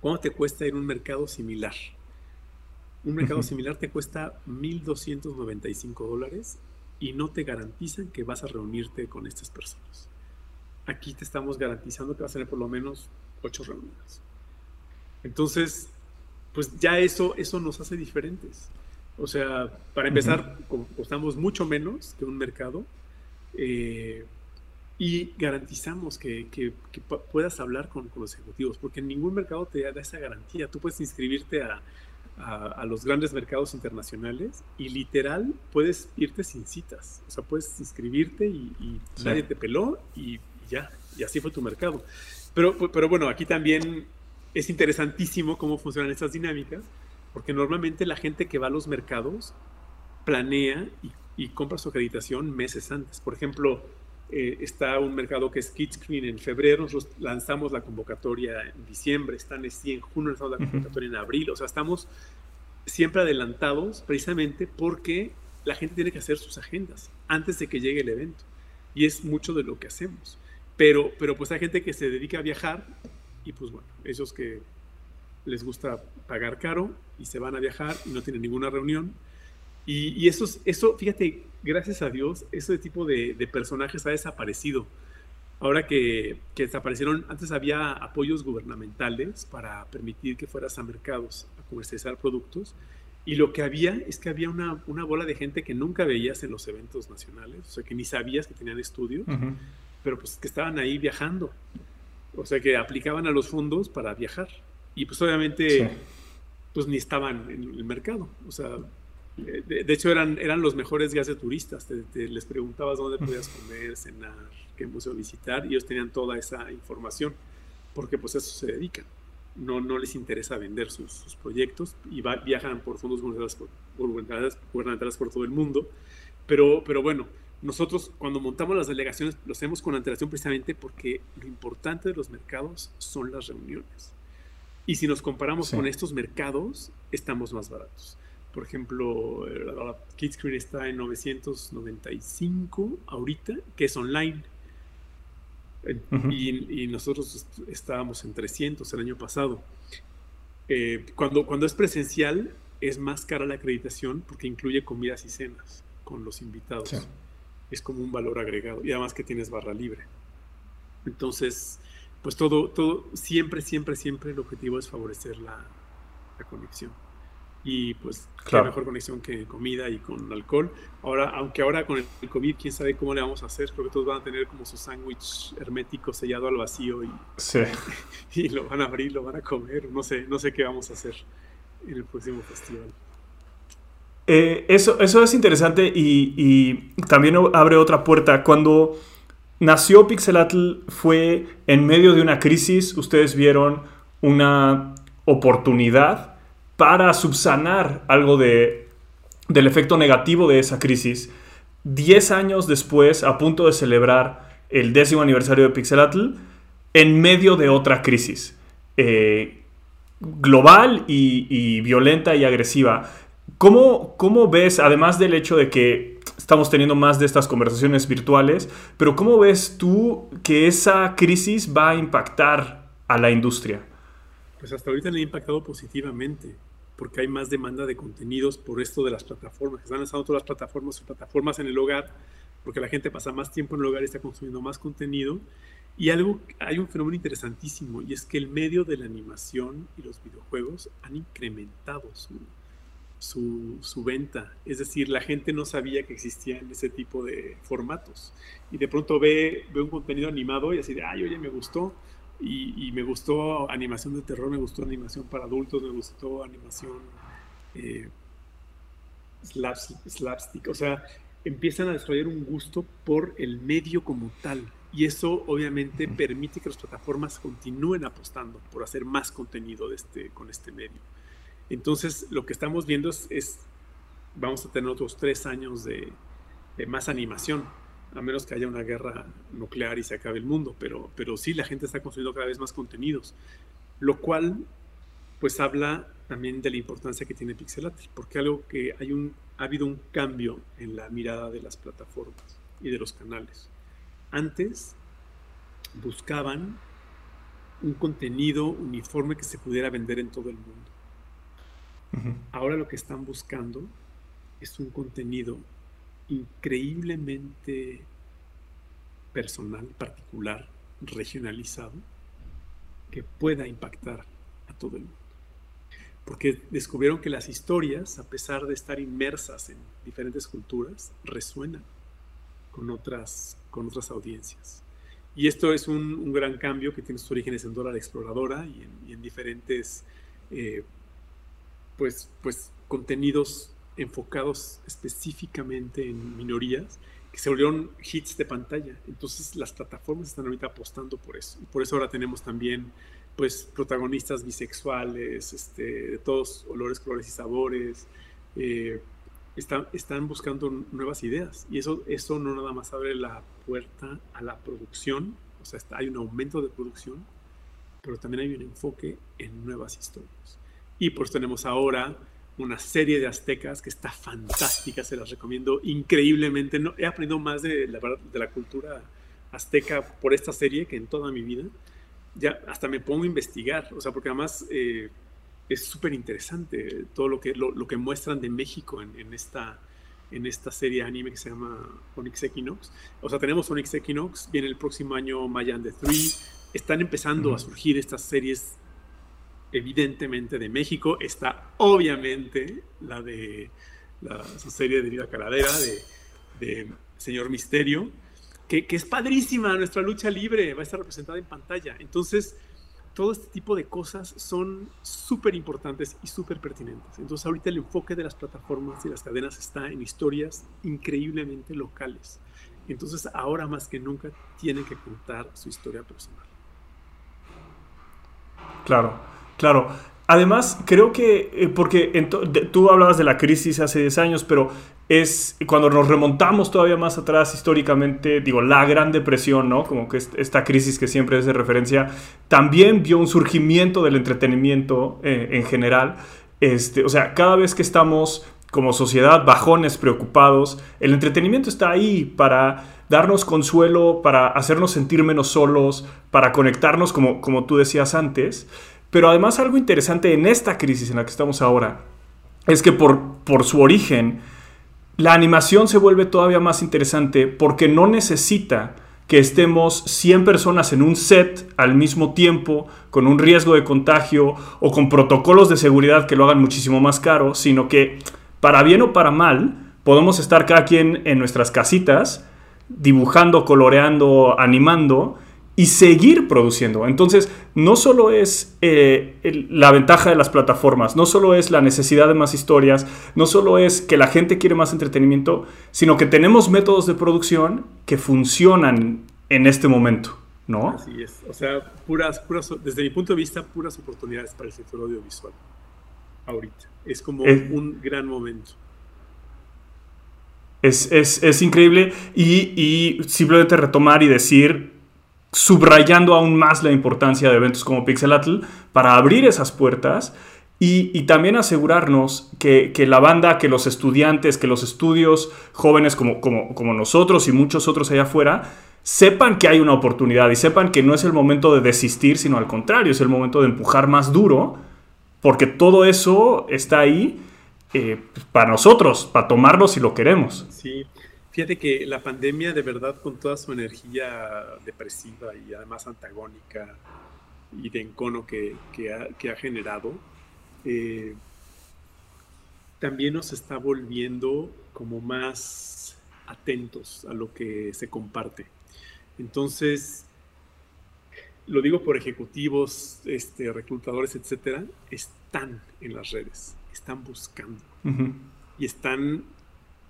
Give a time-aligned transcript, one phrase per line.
[0.00, 1.74] ¿cuánto te cuesta ir a un mercado similar?
[3.04, 6.58] Un mercado similar te cuesta 1.295 dólares
[6.98, 10.08] y no te garantizan que vas a reunirte con estas personas.
[10.86, 13.08] Aquí te estamos garantizando que vas a tener por lo menos
[13.42, 14.20] ocho reuniones.
[15.22, 15.88] Entonces,
[16.52, 18.68] pues ya eso, eso nos hace diferentes.
[19.20, 20.56] O sea, para empezar,
[20.96, 22.86] costamos mucho menos que un mercado
[23.54, 24.24] eh,
[24.98, 26.72] y garantizamos que,
[27.30, 30.68] puedas hablar con, los ejecutivos, porque ningún mercado te da esa garantía.
[30.68, 31.82] Tú puedes inscribirte a,
[32.86, 37.22] los grandes mercados internacionales y literal puedes irte sin citas.
[37.28, 42.02] O sea, puedes inscribirte y, nadie te peló y, ya, y así fue tu mercado.
[42.54, 44.06] Pero, pero bueno, aquí también
[44.54, 46.80] es interesantísimo cómo funcionan estas dinámicas
[47.32, 49.54] porque normalmente la gente que va a los mercados
[50.24, 50.88] planea
[51.36, 53.20] y, compra su acreditación meses antes.
[53.20, 53.82] Por ejemplo,
[54.30, 59.36] eh, está un mercado que es Kidscreen en febrero, nosotros lanzamos la convocatoria en diciembre,
[59.36, 62.08] están en junio lanzamos la convocatoria en abril, o sea, estamos
[62.84, 65.32] siempre adelantados precisamente porque
[65.64, 68.44] la gente tiene que hacer sus agendas antes de que llegue el evento.
[68.94, 70.38] Y es mucho de lo que hacemos.
[70.76, 72.86] Pero, pero pues hay gente que se dedica a viajar
[73.44, 74.60] y pues bueno, esos que
[75.44, 79.12] les gusta pagar caro y se van a viajar y no tienen ninguna reunión.
[79.86, 84.86] Y, eso, eso, fíjate, gracias a Dios, ese tipo de, personajes ha desaparecido.
[85.58, 91.68] Ahora que, que, desaparecieron, antes había apoyos gubernamentales para permitir que fueras a mercados a
[91.68, 92.74] comercializar productos.
[93.24, 96.42] Y lo que había es que había una, una bola de gente que nunca veías
[96.42, 99.26] en los eventos nacionales, o sea, que ni sabías que tenían estudios,
[100.02, 101.50] pero pues que estaban ahí viajando.
[102.36, 104.48] O sea, que aplicaban a los fondos para viajar.
[104.94, 105.90] Y pues obviamente,
[106.72, 108.28] pues ni estaban en el mercado.
[108.46, 108.78] O sea,
[109.36, 111.86] de, hecho eran, eran los mejores guías de turistas.
[111.86, 116.70] Te, les preguntabas dónde podías comer, cenar, qué museo visitar, y ellos tenían toda esa
[116.70, 117.34] información,
[117.94, 119.04] porque pues eso se dedican.
[119.56, 123.68] No, no les interesa vender sus, proyectos y viajan por fondos gubernamentales por,
[124.72, 125.88] gubernamentales por todo el mundo.
[126.46, 127.26] Pero, pero bueno,
[127.62, 132.30] nosotros cuando montamos las delegaciones lo hacemos con antelación precisamente porque lo importante de los
[132.30, 134.14] mercados son las reuniones.
[134.90, 138.18] Y si nos comparamos con estos mercados, estamos más baratos.
[138.52, 144.42] Por ejemplo, la Kidscreen está en 995 ahorita, que es online.
[146.28, 149.62] y, nosotros estábamos en 300 el año pasado.
[150.66, 155.84] Eh, cuando, cuando es presencial, es más cara la acreditación porque incluye comidas y cenas
[156.02, 157.06] con los invitados.
[157.70, 158.84] Es como un valor agregado.
[158.84, 160.00] Y además que tienes barra libre.
[161.06, 161.78] Entonces,
[162.22, 165.66] pues todo, todo, siempre, siempre, siempre el objetivo es favorecer la,
[166.38, 166.92] la conexión
[167.62, 170.70] y pues qué mejor conexión que comida y con alcohol.
[171.02, 173.90] Ahora, aunque ahora con el COVID, quién sabe cómo le vamos a hacer, creo que
[173.90, 177.10] todos van a tener como su sándwich hermético sellado al vacío y,
[178.34, 180.90] y lo van a abrir, lo van a comer, no sé, no sé qué vamos
[180.90, 181.14] a hacer
[181.86, 182.92] en el próximo festival.
[184.26, 188.44] Eh, eso, eso es interesante y, y, también abre otra puerta.
[188.44, 188.96] Cuando
[189.60, 193.82] nació Pixelatl fue en medio de una crisis, ustedes vieron
[194.20, 194.94] una
[195.24, 196.34] oportunidad
[196.76, 198.88] para subsanar algo de,
[199.48, 201.30] del efecto negativo de esa crisis.
[201.84, 206.34] Diez años después, a punto de celebrar el décimo aniversario de Pixelatl,
[206.92, 208.56] en medio de otra crisis
[208.96, 209.62] eh,
[210.20, 213.10] global y, violenta y agresiva.
[213.60, 218.70] ¿Cómo, ¿Cómo ves, además del hecho de que estamos teniendo más de estas conversaciones virtuales,
[218.96, 223.84] pero cómo ves tú que esa crisis va a impactar a la industria?
[224.58, 226.56] Pues hasta ahorita le ha impactado positivamente
[226.96, 229.82] porque hay más demanda de contenidos por esto de las plataformas.
[229.82, 232.14] Están lanzando todas las plataformas, plataformas en el hogar,
[232.64, 235.38] porque la gente pasa más tiempo en el hogar y está consumiendo más contenido.
[235.98, 240.02] Y algo, hay un fenómeno interesantísimo, y es que el medio de la animación y
[240.02, 242.40] los videojuegos han incrementado su,
[243.20, 244.52] su, su, venta.
[244.64, 248.32] Es decir, la gente no sabía que existían ese tipo de formatos.
[248.72, 251.94] Y de pronto ve, ve un contenido animado y así de, ay, oye, me gustó
[252.40, 256.98] y, me gustó animación de terror, me gustó animación para adultos, me gustó animación
[257.74, 258.08] eh,
[259.42, 261.04] slapstick, o sea,
[261.44, 264.66] empiezan a desarrollar un gusto por el medio como tal.
[264.92, 270.30] Y eso obviamente permite que las plataformas continúen apostando por hacer más contenido de este,
[270.30, 271.00] con este medio.
[271.70, 273.60] Entonces, lo que estamos viendo es,
[274.34, 276.12] vamos a tener otros tres años de
[276.86, 277.64] más animación
[278.14, 281.54] a menos que haya una guerra nuclear y se acabe el mundo, pero, pero sí,
[281.54, 283.34] la gente está construyendo cada vez más contenidos,
[284.00, 284.64] lo cual
[285.38, 289.64] pues habla también de la importancia que tiene Pixelatl, porque algo que hay un, ha
[289.64, 293.68] habido un cambio en la mirada de las plataformas y de los canales.
[294.30, 294.94] Antes
[296.02, 296.78] buscaban
[297.82, 300.89] un contenido uniforme que se pudiera vender en todo el mundo.
[302.50, 303.86] Ahora lo que están buscando
[304.60, 305.58] es un contenido
[306.28, 308.02] increíblemente
[309.32, 310.68] personal, particular,
[311.00, 311.92] regionalizado,
[313.10, 314.24] que pueda impactar
[314.68, 315.16] a todo el mundo.
[316.24, 321.82] Porque descubrieron que las historias, a pesar de estar inmersas en diferentes culturas, resuenan
[322.70, 324.82] con otras, con otras audiencias.
[325.34, 329.22] Y esto es un, gran cambio que tiene sus orígenes en la Exploradora y en,
[329.22, 330.04] diferentes
[330.50, 330.84] eh,
[332.00, 336.98] pues, pues, contenidos enfocados específicamente en minorías
[337.30, 338.98] que se volvieron hits de pantalla.
[339.06, 341.58] Entonces las plataformas están ahorita apostando por eso.
[341.60, 342.90] Y por eso ahora tenemos también
[343.36, 345.82] pues protagonistas bisexuales, este,
[346.12, 348.06] de todos olores, colores y sabores.
[348.56, 349.02] Eh,
[349.54, 351.66] están, están buscando nuevas ideas.
[351.70, 355.98] Y eso, eso no nada más abre la puerta a la producción, o sea, está,
[355.98, 357.26] hay un aumento de producción,
[358.00, 360.60] pero también hay un enfoque en nuevas historias.
[361.00, 362.16] Y pues tenemos ahora
[362.58, 366.78] una serie de aztecas que está fantástica, se las recomiendo increíblemente.
[366.78, 369.02] No, he aprendido más de la, de la cultura
[369.50, 371.64] azteca por esta serie que en toda mi vida.
[372.34, 375.08] Ya hasta me pongo a investigar, o sea, porque además eh,
[375.68, 379.80] es súper interesante todo lo que, lo, que muestran de México en, esta,
[380.30, 382.92] en esta serie anime que se llama Onyx Equinox.
[383.20, 386.30] O sea, tenemos Onyx Equinox, viene el próximo año Mayan the Three.
[386.72, 388.74] Están empezando a surgir estas series
[389.72, 391.18] evidentemente de México.
[391.20, 393.70] Está obviamente la de
[394.20, 395.70] la, su serie de Vida Caladera,
[396.58, 398.10] de, Señor Misterio,
[398.68, 401.96] que, es padrísima, nuestra lucha libre va a estar representada en pantalla.
[401.98, 402.56] Entonces,
[403.14, 407.18] todo este tipo de cosas son súper importantes y súper pertinentes.
[407.18, 412.40] Entonces, ahorita el enfoque de las plataformas y las cadenas está en historias increíblemente locales.
[412.88, 416.46] Entonces, ahora más que nunca, tienen que contar su historia personal.
[418.84, 419.39] Claro.
[419.60, 419.88] Claro,
[420.26, 422.26] además, creo que, eh, porque
[422.72, 424.70] tú hablabas de la crisis hace 10 años, pero
[425.10, 429.84] es cuando nos remontamos todavía más atrás históricamente, digo, la Gran Depresión, ¿no?
[429.84, 432.08] Como que esta crisis que siempre es de referencia,
[432.48, 436.16] también vio un surgimiento del entretenimiento eh, en general.
[436.62, 442.24] Este, o sea, cada vez que estamos como sociedad bajones, preocupados, el entretenimiento está ahí
[442.24, 448.68] para darnos consuelo, para hacernos sentir menos solos, para conectarnos, como, como tú decías antes.
[449.10, 452.02] Pero además algo interesante en esta crisis en la que estamos ahora
[452.66, 454.40] es que por, por su origen,
[455.16, 458.94] la animación se vuelve todavía más interesante porque no necesita
[459.26, 464.56] que estemos 100 personas en un set al mismo tiempo, con un riesgo de contagio
[464.80, 468.18] o con protocolos de seguridad que lo hagan muchísimo más caro, sino que
[468.58, 472.44] para bien o para mal, podemos estar cada quien en nuestras casitas,
[472.88, 475.38] dibujando, coloreando, animando
[475.80, 477.06] y seguir produciendo.
[477.06, 482.28] Entonces, no solo es eh, la ventaja de las plataformas, no solo es la necesidad
[482.28, 486.68] de más historias, no solo es que la gente quiere más entretenimiento, sino que tenemos
[486.68, 490.90] métodos de producción que funcionan en este momento, ¿no?
[490.90, 491.40] Así es.
[491.48, 495.54] O sea, puras, puras, desde mi punto de vista, puras oportunidades para el sector audiovisual.
[496.44, 496.90] Ahorita.
[497.06, 498.72] Es como un gran momento.
[500.82, 504.89] Es, increíble y, y simplemente retomar y decir
[505.52, 508.60] subrayando aún más la importancia de eventos como Pixelatl
[508.92, 510.34] para abrir esas puertas
[510.82, 516.74] y, también asegurarnos que, la banda, que los estudiantes, que los estudios jóvenes como, como,
[516.74, 521.02] como nosotros y muchos otros allá afuera, sepan que hay una oportunidad y sepan que
[521.02, 524.32] no es el momento de desistir, sino al contrario, es el momento de empujar más
[524.32, 524.78] duro,
[525.42, 527.40] porque todo eso está ahí
[527.92, 530.66] eh, para nosotros, para tomarlo si lo queremos.
[530.70, 531.04] Sí,
[531.50, 536.96] Fíjate que la pandemia de verdad con toda su energía depresiva y además antagónica
[537.72, 538.76] y de encono que,
[539.12, 540.14] ha, generado,
[540.84, 541.34] eh,
[543.00, 548.66] también nos está volviendo como más atentos a lo que se comparte.
[549.38, 550.24] Entonces,
[551.66, 557.80] lo digo por ejecutivos, este, reclutadores, etcétera, están en las redes, están buscando
[558.78, 559.44] y están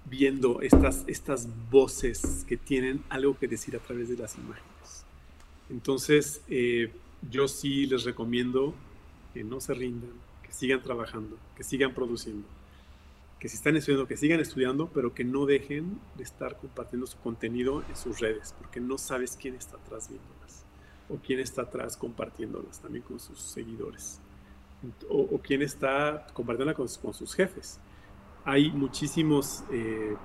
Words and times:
viendo 0.05 0.61
estas, 0.63 1.05
estas 1.07 1.49
voces 1.71 2.45
que 2.49 2.57
tienen 2.57 3.03
algo 3.09 3.39
que 3.39 3.49
decir 3.49 3.77
a 3.77 3.79
través 3.79 4.09
de 4.09 4.17
las 4.17 4.37
imágenes. 4.37 5.05
Entonces, 5.69 6.43
eh, 6.49 6.93
yo 7.31 7.49
sí 7.49 7.87
les 7.87 8.05
recomiendo 8.05 8.75
que 9.33 9.45
no 9.45 9.61
se 9.61 9.75
rindan, 9.75 10.11
que 10.43 10.53
sigan 10.53 10.83
trabajando, 10.83 11.37
que 11.57 11.63
sigan 11.63 11.95
produciendo, 11.95 12.47
que 13.39 13.49
si 13.49 13.57
están 13.57 13.77
estudiando, 13.77 14.09
que 14.09 14.17
sigan 14.17 14.41
estudiando, 14.41 14.89
pero 14.93 15.15
que 15.15 15.25
no 15.25 15.47
dejen 15.47 16.01
de 16.17 16.25
estar 16.25 16.57
compartiendo 16.59 17.07
su 17.07 17.19
contenido 17.19 17.85
en 17.89 17.97
sus 17.97 18.19
redes, 18.19 18.55
porque 18.59 18.81
no 18.81 18.99
sabes 18.99 19.37
quién 19.41 19.55
está 19.55 19.77
atrás 19.77 20.09
viéndolas, 20.09 20.65
o 21.09 21.17
quién 21.17 21.39
está 21.41 21.63
atrás 21.63 21.97
compartiéndolas 21.97 22.81
también 22.81 23.05
con 23.05 23.21
sus 23.21 23.41
seguidores, 23.41 24.19
o, 25.09 25.39
quién 25.39 25.63
está 25.63 26.27
compartiéndolas 26.33 26.77
con, 26.77 26.89
con 27.03 27.15
sus 27.15 27.35
jefes 27.35 27.79
hay 28.45 28.71
muchísimos 28.71 29.65
eh, 29.71 30.17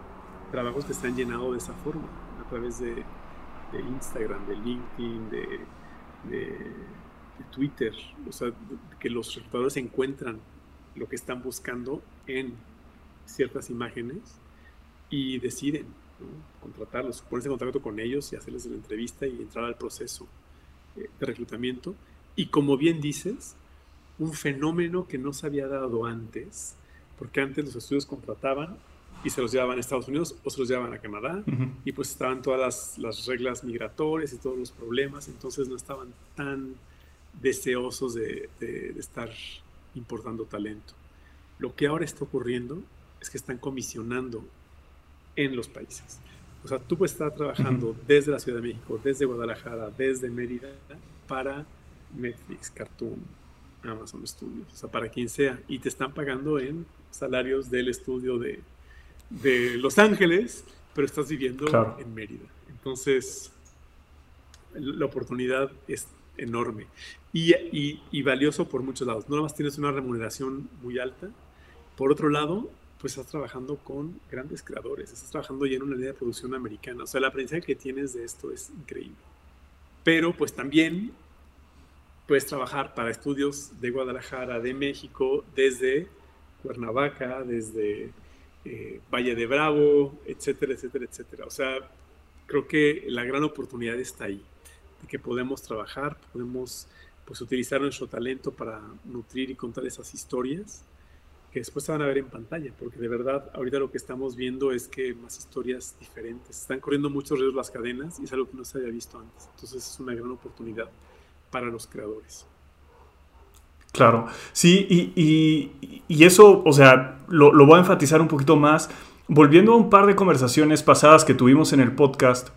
trabajos 0.52 0.86
que 0.86 0.94
están 0.94 1.16
llenados 1.16 1.52
de 1.52 1.58
esa 1.58 1.74
forma, 1.74 2.08
a 2.44 2.50
través 2.50 2.80
de, 2.80 3.04
Instagram, 3.74 4.48
de 4.48 4.56
LinkedIn, 4.56 5.30
de, 5.30 5.60
Twitter, 7.52 7.94
o 8.28 8.32
sea, 8.32 8.52
que 9.00 9.10
los 9.10 9.36
reclutadores 9.36 9.76
encuentran 9.78 10.40
lo 10.96 11.08
que 11.08 11.16
están 11.16 11.44
buscando 11.44 12.02
en 12.28 12.54
ciertas 13.26 13.70
imágenes 13.70 14.40
y 15.10 15.40
deciden 15.40 15.86
contratarlos, 16.62 17.22
ponerse 17.22 17.50
en 17.50 17.58
contacto 17.58 17.82
con 17.82 18.00
ellos 18.00 18.32
y 18.32 18.36
hacerles 18.38 18.66
la 18.66 18.76
entrevista 18.76 19.28
y 19.28 19.42
entrar 19.42 19.66
al 19.66 19.76
proceso 19.76 20.28
eh, 20.96 21.10
de 21.20 21.26
reclutamiento. 21.26 21.96
Y 22.36 22.48
como 22.48 22.78
bien 22.78 23.02
dices, 23.02 23.56
un 24.18 24.34
fenómeno 24.34 25.08
que 25.08 25.18
no 25.18 25.34
se 25.34 25.46
había 25.48 25.68
dado 25.68 26.06
antes 26.06 26.76
porque 27.18 27.42
antes 27.42 27.66
los 27.66 27.76
estudios 27.76 28.06
contrataban 28.06 28.78
y 29.24 29.30
se 29.30 29.42
los 29.42 29.52
llevaban 29.52 29.78
a 29.78 29.82
Estados 29.82 30.08
Unidos 30.08 30.36
o 30.44 30.50
se 30.50 30.60
los 30.60 30.70
llevaban 30.70 30.94
a 30.94 31.00
Canadá 31.00 31.44
y 31.84 31.92
pues 31.92 32.12
estaban 32.12 32.42
todas 32.42 32.98
las, 32.98 33.26
reglas 33.26 33.64
migratorias 33.64 34.34
y 34.34 34.38
todos 34.38 34.58
los 34.58 34.72
problemas, 34.72 35.28
entonces 35.28 35.68
no 35.68 35.76
estaban 35.76 36.10
tan 36.36 36.76
deseosos 37.42 38.14
de, 38.14 38.50
estar 38.98 39.30
importando 39.96 40.46
talento. 40.46 40.94
Lo 41.58 41.76
que 41.76 41.88
ahora 41.88 42.06
está 42.06 42.24
ocurriendo 42.24 42.82
es 43.22 43.30
que 43.30 43.38
están 43.38 43.58
comisionando 43.58 44.44
en 45.36 45.56
los 45.56 45.68
países. 45.68 46.20
O 46.64 46.68
sea, 46.68 46.80
tú 46.80 46.98
puedes 46.98 47.14
estar 47.14 47.34
trabajando 47.34 47.96
desde 48.08 48.32
la 48.32 48.40
Ciudad 48.40 48.60
de 48.60 48.68
México, 48.68 49.00
desde 49.04 49.26
Guadalajara, 49.26 49.90
desde 49.90 50.30
Mérida, 50.30 50.70
para 51.28 51.66
Netflix, 52.16 52.70
Cartoon, 52.70 53.20
Amazon 53.84 54.26
Studios, 54.28 54.68
o 54.74 54.76
sea, 54.76 54.90
para 54.90 55.10
quien 55.10 55.30
sea, 55.30 55.60
y 55.68 55.80
te 55.80 55.90
están 55.90 56.14
pagando 56.14 56.60
en 56.60 56.86
salarios 57.16 57.70
del 57.70 57.90
estudio 57.90 58.38
de, 58.38 58.62
Los 59.78 59.98
Ángeles, 59.98 60.64
pero 60.94 61.06
estás 61.06 61.30
viviendo 61.30 61.66
en 62.00 62.14
Mérida. 62.14 62.46
Entonces, 62.70 63.52
la 64.74 65.06
oportunidad 65.06 65.72
es 65.88 66.08
enorme 66.38 66.88
y, 67.34 68.22
valioso 68.24 68.68
por 68.70 68.82
muchos 68.82 69.08
lados. 69.08 69.28
No 69.28 69.36
nada 69.36 69.44
más 69.44 69.56
tienes 69.56 69.78
una 69.78 69.92
remuneración 69.92 70.70
muy 70.82 71.00
alta. 71.00 71.30
Por 71.98 72.12
otro 72.12 72.30
lado, 72.30 72.70
pues 73.00 73.14
estás 73.14 73.28
trabajando 73.28 73.76
con 73.78 74.20
grandes 74.32 74.64
creadores, 74.64 75.12
estás 75.12 75.32
trabajando 75.32 75.66
ya 75.66 75.76
en 75.76 75.84
una 75.84 75.96
línea 75.96 76.12
de 76.12 76.18
producción 76.18 76.54
americana. 76.54 77.04
O 77.04 77.08
sea, 77.08 77.20
la 77.20 77.28
aprendizaje 77.28 77.62
que 77.62 77.76
tienes 77.76 78.14
de 78.14 78.24
esto 78.24 78.52
es 78.52 78.70
increíble. 78.70 79.18
Pero 80.04 80.34
pues 80.34 80.54
también 80.54 81.12
puedes 82.28 82.46
trabajar 82.46 82.94
para 82.96 83.12
estudios 83.12 83.80
de 83.82 83.92
Guadalajara, 83.92 84.60
de 84.60 84.74
México, 84.74 85.44
desde 85.56 86.08
Cuernavaca, 86.66 87.44
desde 87.44 88.10
eh, 88.66 89.00
Valle 89.14 89.36
de 89.36 89.46
Bravo, 89.46 90.18
etcétera, 90.26 90.74
etcétera, 90.74 91.06
etcétera. 91.06 91.46
O 91.46 91.52
sea, 91.52 91.78
creo 92.48 92.68
que 92.68 93.06
la 93.08 93.24
gran 93.24 93.44
oportunidad 93.44 94.00
está 94.00 94.26
ahí, 94.26 94.42
de 95.02 95.08
que 95.08 95.20
podemos 95.20 95.62
trabajar, 95.62 96.18
podemos 96.34 96.88
pues 97.26 97.42
utilizar 97.42 97.82
nuestro 97.82 98.08
talento 98.08 98.52
para 98.52 98.82
nutrir 99.06 99.50
y 99.50 99.56
contar 99.56 99.86
esas 99.86 100.14
historias 100.14 100.84
que 101.52 101.60
después 101.60 101.86
se 101.86 101.92
van 101.92 102.02
a 102.02 102.06
ver 102.08 102.18
en 102.18 102.26
pantalla, 102.26 102.74
porque 102.78 103.00
de 103.00 103.08
verdad 103.08 103.50
ahorita 103.54 103.80
lo 103.80 103.90
que 103.90 103.98
estamos 103.98 104.36
viendo 104.36 104.72
es 104.74 104.88
que 104.88 105.14
más 105.14 105.38
historias 105.38 105.96
diferentes, 106.00 106.60
están 106.60 106.80
corriendo 106.82 107.10
muchos 107.10 107.40
riesgos 107.40 107.56
las 107.56 107.72
cadenas 107.72 108.20
y 108.20 108.26
es 108.26 108.34
algo 108.34 108.50
que 108.50 108.58
no 108.58 108.66
se 108.66 108.78
había 108.78 108.90
visto 108.90 109.18
antes, 109.18 109.48
entonces 109.54 109.90
es 109.90 110.00
una 110.00 110.14
gran 110.14 110.32
oportunidad 110.32 110.90
para 111.52 111.68
los 111.68 111.88
creadores. 111.88 112.46
Claro, 113.96 114.26
sí, 114.52 115.14
y, 115.16 116.24
eso, 116.24 116.62
o 116.66 116.74
sea, 116.74 117.20
lo, 117.30 117.52
voy 117.66 117.78
a 117.78 117.80
enfatizar 117.80 118.20
un 118.20 118.28
poquito 118.28 118.58
más. 118.58 118.90
Volviendo 119.30 119.72
a 119.72 119.78
un 119.78 119.90
par 119.90 120.06
de 120.06 120.16
conversaciones 120.16 120.84
pasadas 120.84 121.24
que 121.24 121.34
tuvimos 121.34 121.72
en 121.72 121.80
el 121.80 121.94
podcast, 121.94 122.50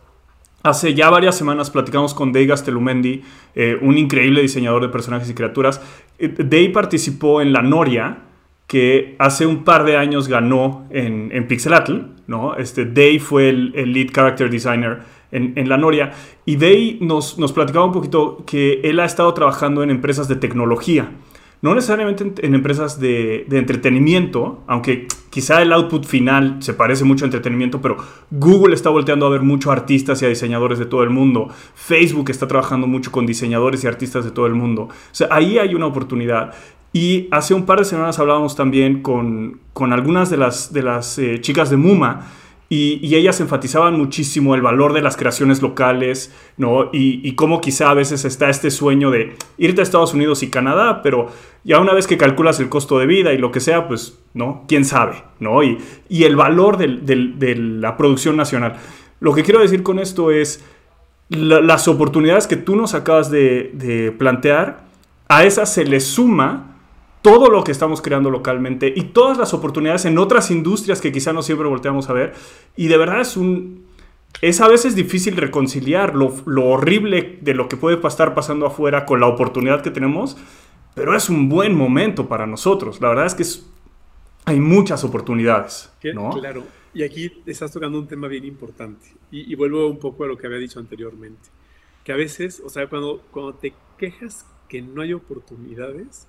Hace 0.64 0.92
ya 0.92 1.08
varias 1.08 1.36
semanas 1.36 1.70
platicamos 1.70 2.14
con 2.14 2.32
Dave 2.32 2.46
Gastelumendi, 2.46 3.22
eh, 3.54 3.78
un 3.80 3.96
increíble 3.96 4.42
diseñador 4.42 4.82
de 4.82 4.88
personajes 4.88 5.30
y 5.30 5.34
criaturas. 5.34 5.80
Eh, 6.18 6.34
Dave 6.36 6.70
participó 6.70 7.40
en 7.40 7.52
La 7.52 7.62
Noria, 7.62 8.18
que 8.66 9.14
hace 9.20 9.46
un 9.46 9.62
par 9.62 9.84
de 9.84 9.96
años 9.96 10.26
ganó 10.26 10.84
en, 10.90 11.30
en 11.32 11.46
Pixelatl, 11.46 12.00
¿no? 12.26 12.56
Este, 12.56 12.86
Dave 12.86 13.20
fue 13.20 13.50
el, 13.50 13.92
lead 13.92 14.08
character 14.12 14.50
designer 14.50 14.98
en, 15.30 15.52
en, 15.54 15.68
La 15.68 15.76
Noria, 15.76 16.10
y 16.44 16.56
Dave 16.56 16.98
nos, 17.02 17.38
nos 17.38 17.52
platicaba 17.52 17.84
un 17.84 17.92
poquito 17.92 18.42
que 18.44 18.80
él 18.82 18.98
ha 18.98 19.04
estado 19.04 19.32
trabajando 19.34 19.84
en 19.84 19.90
empresas 19.90 20.26
de 20.26 20.34
tecnología 20.34 21.12
no 21.60 21.74
necesariamente 21.74 22.46
en, 22.46 22.54
empresas 22.54 23.00
de, 23.00 23.46
entretenimiento, 23.50 24.62
aunque 24.66 25.08
quizá 25.30 25.60
el 25.60 25.72
output 25.72 26.06
final 26.06 26.56
se 26.60 26.72
parece 26.72 27.04
mucho 27.04 27.24
a 27.24 27.26
entretenimiento, 27.26 27.80
pero 27.80 27.96
Google 28.30 28.74
está 28.74 28.90
volteando 28.90 29.26
a 29.26 29.30
ver 29.30 29.42
mucho 29.42 29.72
artistas 29.72 30.22
y 30.22 30.26
diseñadores 30.26 30.78
de 30.78 30.86
todo 30.86 31.02
el 31.02 31.10
mundo. 31.10 31.48
Facebook 31.74 32.30
está 32.30 32.46
trabajando 32.46 32.86
mucho 32.86 33.10
con 33.10 33.26
diseñadores 33.26 33.82
y 33.82 33.86
artistas 33.86 34.24
de 34.24 34.30
todo 34.30 34.46
el 34.46 34.54
mundo. 34.54 34.82
O 34.82 35.14
sea, 35.14 35.28
ahí 35.30 35.58
hay 35.58 35.74
una 35.74 35.86
oportunidad. 35.86 36.54
Y 36.92 37.28
hace 37.30 37.54
un 37.54 37.66
par 37.66 37.80
de 37.80 37.84
semanas 37.84 38.18
hablábamos 38.18 38.56
también 38.56 39.02
con, 39.02 39.60
con 39.72 39.92
algunas 39.92 40.30
de 40.30 40.38
las, 40.38 40.72
de 40.72 40.82
las 40.82 41.18
eh, 41.18 41.40
chicas 41.40 41.70
de 41.70 41.76
Muma 41.76 42.26
y, 42.70 43.14
ellas 43.14 43.40
enfatizaban 43.40 43.96
muchísimo 43.96 44.54
el 44.54 44.60
valor 44.60 44.92
de 44.92 45.00
las 45.00 45.16
creaciones 45.16 45.62
locales, 45.62 46.34
¿no? 46.58 46.90
Y, 46.92 47.32
cómo 47.32 47.60
quizá 47.62 47.90
a 47.90 47.94
veces 47.94 48.26
está 48.26 48.50
este 48.50 48.70
sueño 48.70 49.10
de 49.10 49.36
irte 49.56 49.80
a 49.80 49.84
Estados 49.84 50.12
Unidos 50.12 50.42
y 50.42 50.50
Canadá, 50.50 51.00
pero 51.02 51.28
ya 51.64 51.80
una 51.80 51.94
vez 51.94 52.06
que 52.06 52.18
calculas 52.18 52.60
el 52.60 52.68
costo 52.68 52.98
de 52.98 53.06
vida 53.06 53.32
y 53.32 53.38
lo 53.38 53.52
que 53.52 53.60
sea, 53.60 53.88
pues, 53.88 54.18
¿no? 54.34 54.64
¿Quién 54.68 54.84
sabe, 54.84 55.22
¿no? 55.40 55.62
Y, 55.62 55.78
el 56.10 56.36
valor 56.36 56.76
de 56.76 57.56
la 57.56 57.96
producción 57.96 58.36
nacional. 58.36 58.76
Lo 59.20 59.34
que 59.34 59.42
quiero 59.42 59.60
decir 59.60 59.82
con 59.82 59.98
esto 59.98 60.30
es 60.30 60.62
las 61.30 61.88
oportunidades 61.88 62.46
que 62.46 62.56
tú 62.56 62.76
nos 62.76 62.94
acabas 62.94 63.30
de, 63.30 63.70
de 63.74 64.12
plantear, 64.12 64.84
a 65.28 65.44
esas 65.44 65.72
se 65.72 65.84
le 65.84 66.00
suma 66.00 66.77
todo 67.22 67.50
lo 67.50 67.64
que 67.64 67.72
estamos 67.72 68.00
creando 68.00 68.30
localmente 68.30 68.92
y 68.94 69.02
todas 69.02 69.38
las 69.38 69.54
oportunidades 69.54 70.04
en 70.04 70.18
otras 70.18 70.50
industrias 70.50 71.00
que 71.00 71.12
quizá 71.12 71.32
no 71.32 71.42
siempre 71.42 71.68
volteamos 71.68 72.08
a 72.08 72.12
ver. 72.12 72.34
Y 72.76 72.88
de 72.88 72.96
verdad 72.96 73.20
es 73.20 73.36
un... 73.36 73.86
Es 74.40 74.60
a 74.60 74.68
veces 74.68 74.94
difícil 74.94 75.36
reconciliar 75.36 76.14
lo, 76.14 76.36
horrible 76.64 77.38
de 77.40 77.54
lo 77.54 77.68
que 77.68 77.76
puede 77.76 77.98
estar 78.06 78.34
pasando 78.34 78.66
afuera 78.66 79.04
con 79.04 79.20
la 79.20 79.26
oportunidad 79.26 79.82
que 79.82 79.90
tenemos, 79.90 80.36
pero 80.94 81.16
es 81.16 81.28
un 81.28 81.48
buen 81.48 81.74
momento 81.74 82.28
para 82.28 82.46
nosotros. 82.46 83.00
La 83.00 83.08
verdad 83.08 83.26
es 83.26 83.34
que 83.34 83.44
hay 84.44 84.60
muchas 84.60 85.02
oportunidades. 85.02 85.90
¿no? 86.14 86.30
Claro, 86.30 86.62
y 86.94 87.02
aquí 87.02 87.32
estás 87.46 87.72
tocando 87.72 87.98
un 87.98 88.06
tema 88.06 88.28
bien 88.28 88.44
importante. 88.44 89.08
Y, 89.30 89.50
y, 89.50 89.56
vuelvo 89.56 89.88
un 89.88 89.98
poco 89.98 90.24
a 90.24 90.26
lo 90.28 90.36
que 90.36 90.46
había 90.46 90.58
dicho 90.58 90.78
anteriormente. 90.78 91.48
Que 92.04 92.12
a 92.12 92.16
veces, 92.16 92.62
o 92.64 92.68
sea, 92.68 92.86
cuando, 92.86 93.22
cuando 93.30 93.54
te 93.54 93.72
quejas 93.96 94.46
que 94.68 94.82
no 94.82 95.02
hay 95.02 95.14
oportunidades, 95.14 96.28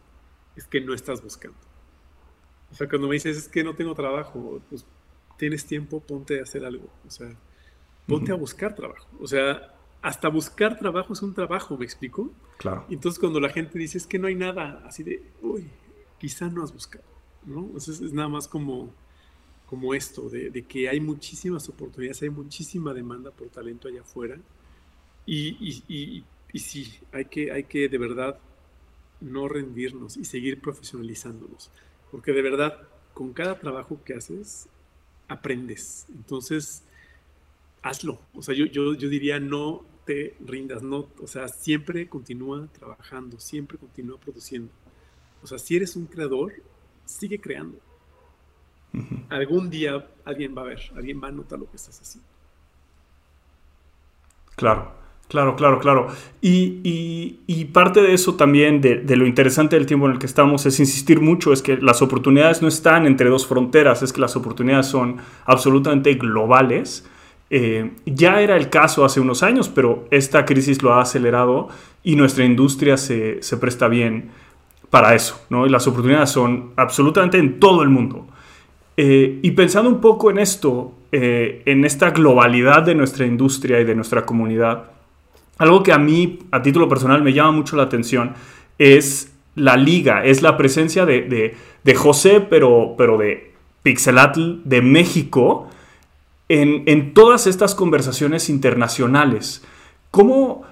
es 0.60 0.68
que 0.68 0.82
no 0.82 0.94
estás 0.94 1.24
buscando. 1.24 1.58
O 2.72 2.76
sea, 2.76 2.88
cuando 2.88 3.08
me 3.08 3.16
dices 3.16 3.38
es 3.38 3.48
que 3.48 3.64
no 3.64 3.76
tengo 3.76 3.96
trabajo, 3.96 4.62
pues 4.70 4.86
tienes 5.38 5.66
tiempo, 5.66 6.00
ponte 6.02 6.40
a 6.40 6.44
hacer 6.44 6.66
algo. 6.66 6.88
O 7.08 7.10
sea, 7.10 7.36
ponte 8.06 8.32
a 8.32 8.36
buscar 8.36 8.76
trabajo. 8.76 9.08
O 9.20 9.28
sea, 9.28 9.74
hasta 10.02 10.28
buscar 10.30 10.78
trabajo 10.78 11.14
es 11.14 11.22
un 11.22 11.34
trabajo, 11.34 11.78
¿me 11.78 11.86
explico? 11.86 12.32
Claro. 12.58 12.86
Entonces, 12.90 13.20
cuando 13.20 13.40
la 13.40 13.50
gente 13.50 13.80
dice 13.80 13.98
es 13.98 14.06
que 14.06 14.20
no 14.20 14.28
hay 14.28 14.36
nada, 14.36 14.84
así 14.86 15.04
de, 15.04 15.24
uy, 15.42 15.68
quizá 16.20 16.50
no 16.50 16.64
has 16.64 16.74
buscado, 16.74 17.06
¿no? 17.46 17.62
Entonces, 17.62 18.02
es 18.02 18.14
nada 18.14 18.28
más 18.28 18.48
como, 18.48 18.94
como 19.66 19.94
esto, 19.94 20.30
de, 20.30 20.52
que 20.68 20.90
hay 20.90 21.00
muchísimas 21.00 21.68
oportunidades, 21.70 22.22
hay 22.22 22.30
muchísima 22.30 22.94
demanda 22.94 23.32
por 23.32 23.50
talento 23.50 23.88
allá 23.88 24.02
afuera. 24.02 24.38
Y, 25.26 25.58
y, 25.60 25.84
y, 25.88 26.26
y 26.52 26.60
sí, 26.60 27.00
hay 27.12 27.26
que, 27.26 27.52
hay 27.52 27.64
que 27.64 27.88
de 27.88 27.98
verdad 27.98 28.40
no 29.22 29.48
rendirnos 29.48 30.18
y 30.18 30.26
seguir 30.26 30.62
profesionalizándonos. 30.62 31.72
Porque 32.12 32.32
de 32.32 32.42
verdad, 32.42 32.88
con 33.14 33.34
cada 33.34 33.60
trabajo 33.60 34.02
que 34.04 34.14
haces, 34.14 34.68
aprendes. 35.28 36.06
Entonces, 36.10 36.84
hazlo. 37.82 38.20
O 38.34 38.42
sea, 38.42 38.56
yo, 38.56 38.66
yo, 38.66 38.94
yo 38.94 39.10
diría, 39.10 39.40
no 39.40 39.86
te 40.06 40.36
rindas, 40.40 40.82
no, 40.82 41.08
o 41.22 41.28
sea, 41.28 41.48
siempre 41.48 42.10
continúa 42.10 42.68
trabajando, 42.68 43.40
siempre 43.40 43.78
continúa 43.78 44.20
produciendo. 44.20 44.72
O 45.44 45.48
sea, 45.48 45.60
si 45.60 45.76
eres 45.76 45.96
un 45.96 46.08
creador, 46.08 46.54
sigue 47.06 47.40
creando. 47.40 47.80
Algún 49.30 49.70
día 49.70 50.10
alguien 50.26 50.58
va 50.58 50.64
a 50.64 50.66
ver, 50.66 50.80
alguien 50.96 51.22
va 51.24 51.28
a 51.28 51.32
notar 51.32 51.60
lo 51.60 51.70
que 51.70 51.78
estás 51.78 52.02
haciendo. 52.02 52.28
Claro. 54.56 54.92
Claro, 55.30 55.56
claro, 55.56 55.80
claro. 55.80 56.08
Y, 56.42 57.66
parte 57.72 58.02
de 58.02 58.16
eso 58.16 58.34
también, 58.34 58.82
de, 58.82 59.16
lo 59.16 59.28
interesante 59.28 59.76
del 59.76 59.86
tiempo 59.86 60.08
en 60.08 60.14
el 60.14 60.20
que 60.20 60.26
estamos, 60.26 60.66
es 60.66 60.80
insistir 60.80 61.22
mucho, 61.22 61.54
es 61.54 61.62
que 61.62 61.78
las 61.78 62.02
oportunidades 62.02 62.64
no 62.64 62.68
están 62.68 63.06
entre 63.06 63.30
dos 63.30 63.46
fronteras, 63.46 64.02
es 64.02 64.12
que 64.12 64.22
las 64.22 64.36
oportunidades 64.36 64.88
son 64.88 65.18
absolutamente 65.46 66.16
globales. 66.16 67.08
Eh, 67.52 67.92
ya 68.08 68.42
era 68.42 68.58
el 68.58 68.72
caso 68.72 69.06
hace 69.06 69.20
unos 69.20 69.44
años, 69.44 69.70
pero 69.70 70.08
esta 70.10 70.46
crisis 70.46 70.82
lo 70.82 70.94
ha 70.94 71.02
acelerado 71.02 71.70
y 72.04 72.16
nuestra 72.16 72.44
industria 72.44 72.98
se, 72.98 73.40
presta 73.62 73.88
bien 73.88 74.32
para 74.90 75.14
eso, 75.14 75.40
¿no? 75.52 75.68
Y 75.68 75.70
las 75.70 75.86
oportunidades 75.86 76.32
son 76.32 76.72
absolutamente 76.76 77.38
en 77.38 77.60
todo 77.60 77.84
el 77.84 77.90
mundo. 77.90 78.26
Eh, 78.98 79.40
y 79.44 79.52
pensando 79.52 79.92
un 79.92 80.02
poco 80.02 80.32
en 80.32 80.40
esto, 80.40 80.92
eh, 81.12 81.62
en 81.68 81.86
esta 81.86 82.10
globalidad 82.10 82.82
de 82.82 82.96
nuestra 82.96 83.28
industria 83.28 83.80
y 83.80 83.84
de 83.84 83.94
nuestra 83.94 84.26
comunidad, 84.26 84.99
algo 85.60 85.84
que 85.84 85.92
a 85.92 86.00
mí, 86.00 86.40
a 86.52 86.62
título 86.62 86.90
personal, 86.90 87.22
me 87.22 87.34
llama 87.34 87.52
mucho 87.52 87.76
la 87.76 87.84
atención 87.84 88.34
es 88.80 89.34
la 89.56 89.76
liga, 89.76 90.24
es 90.24 90.42
la 90.42 90.58
presencia 90.58 91.06
de, 91.06 91.56
José, 91.96 92.42
pero, 92.42 92.96
pero 92.98 93.18
de 93.18 93.54
Pixelatl 93.84 94.62
de 94.64 94.82
México 94.82 95.70
en, 96.48 97.14
todas 97.14 97.46
estas 97.46 97.76
conversaciones 97.76 98.50
internacionales. 98.50 99.62
¿Cómo, 100.12 100.64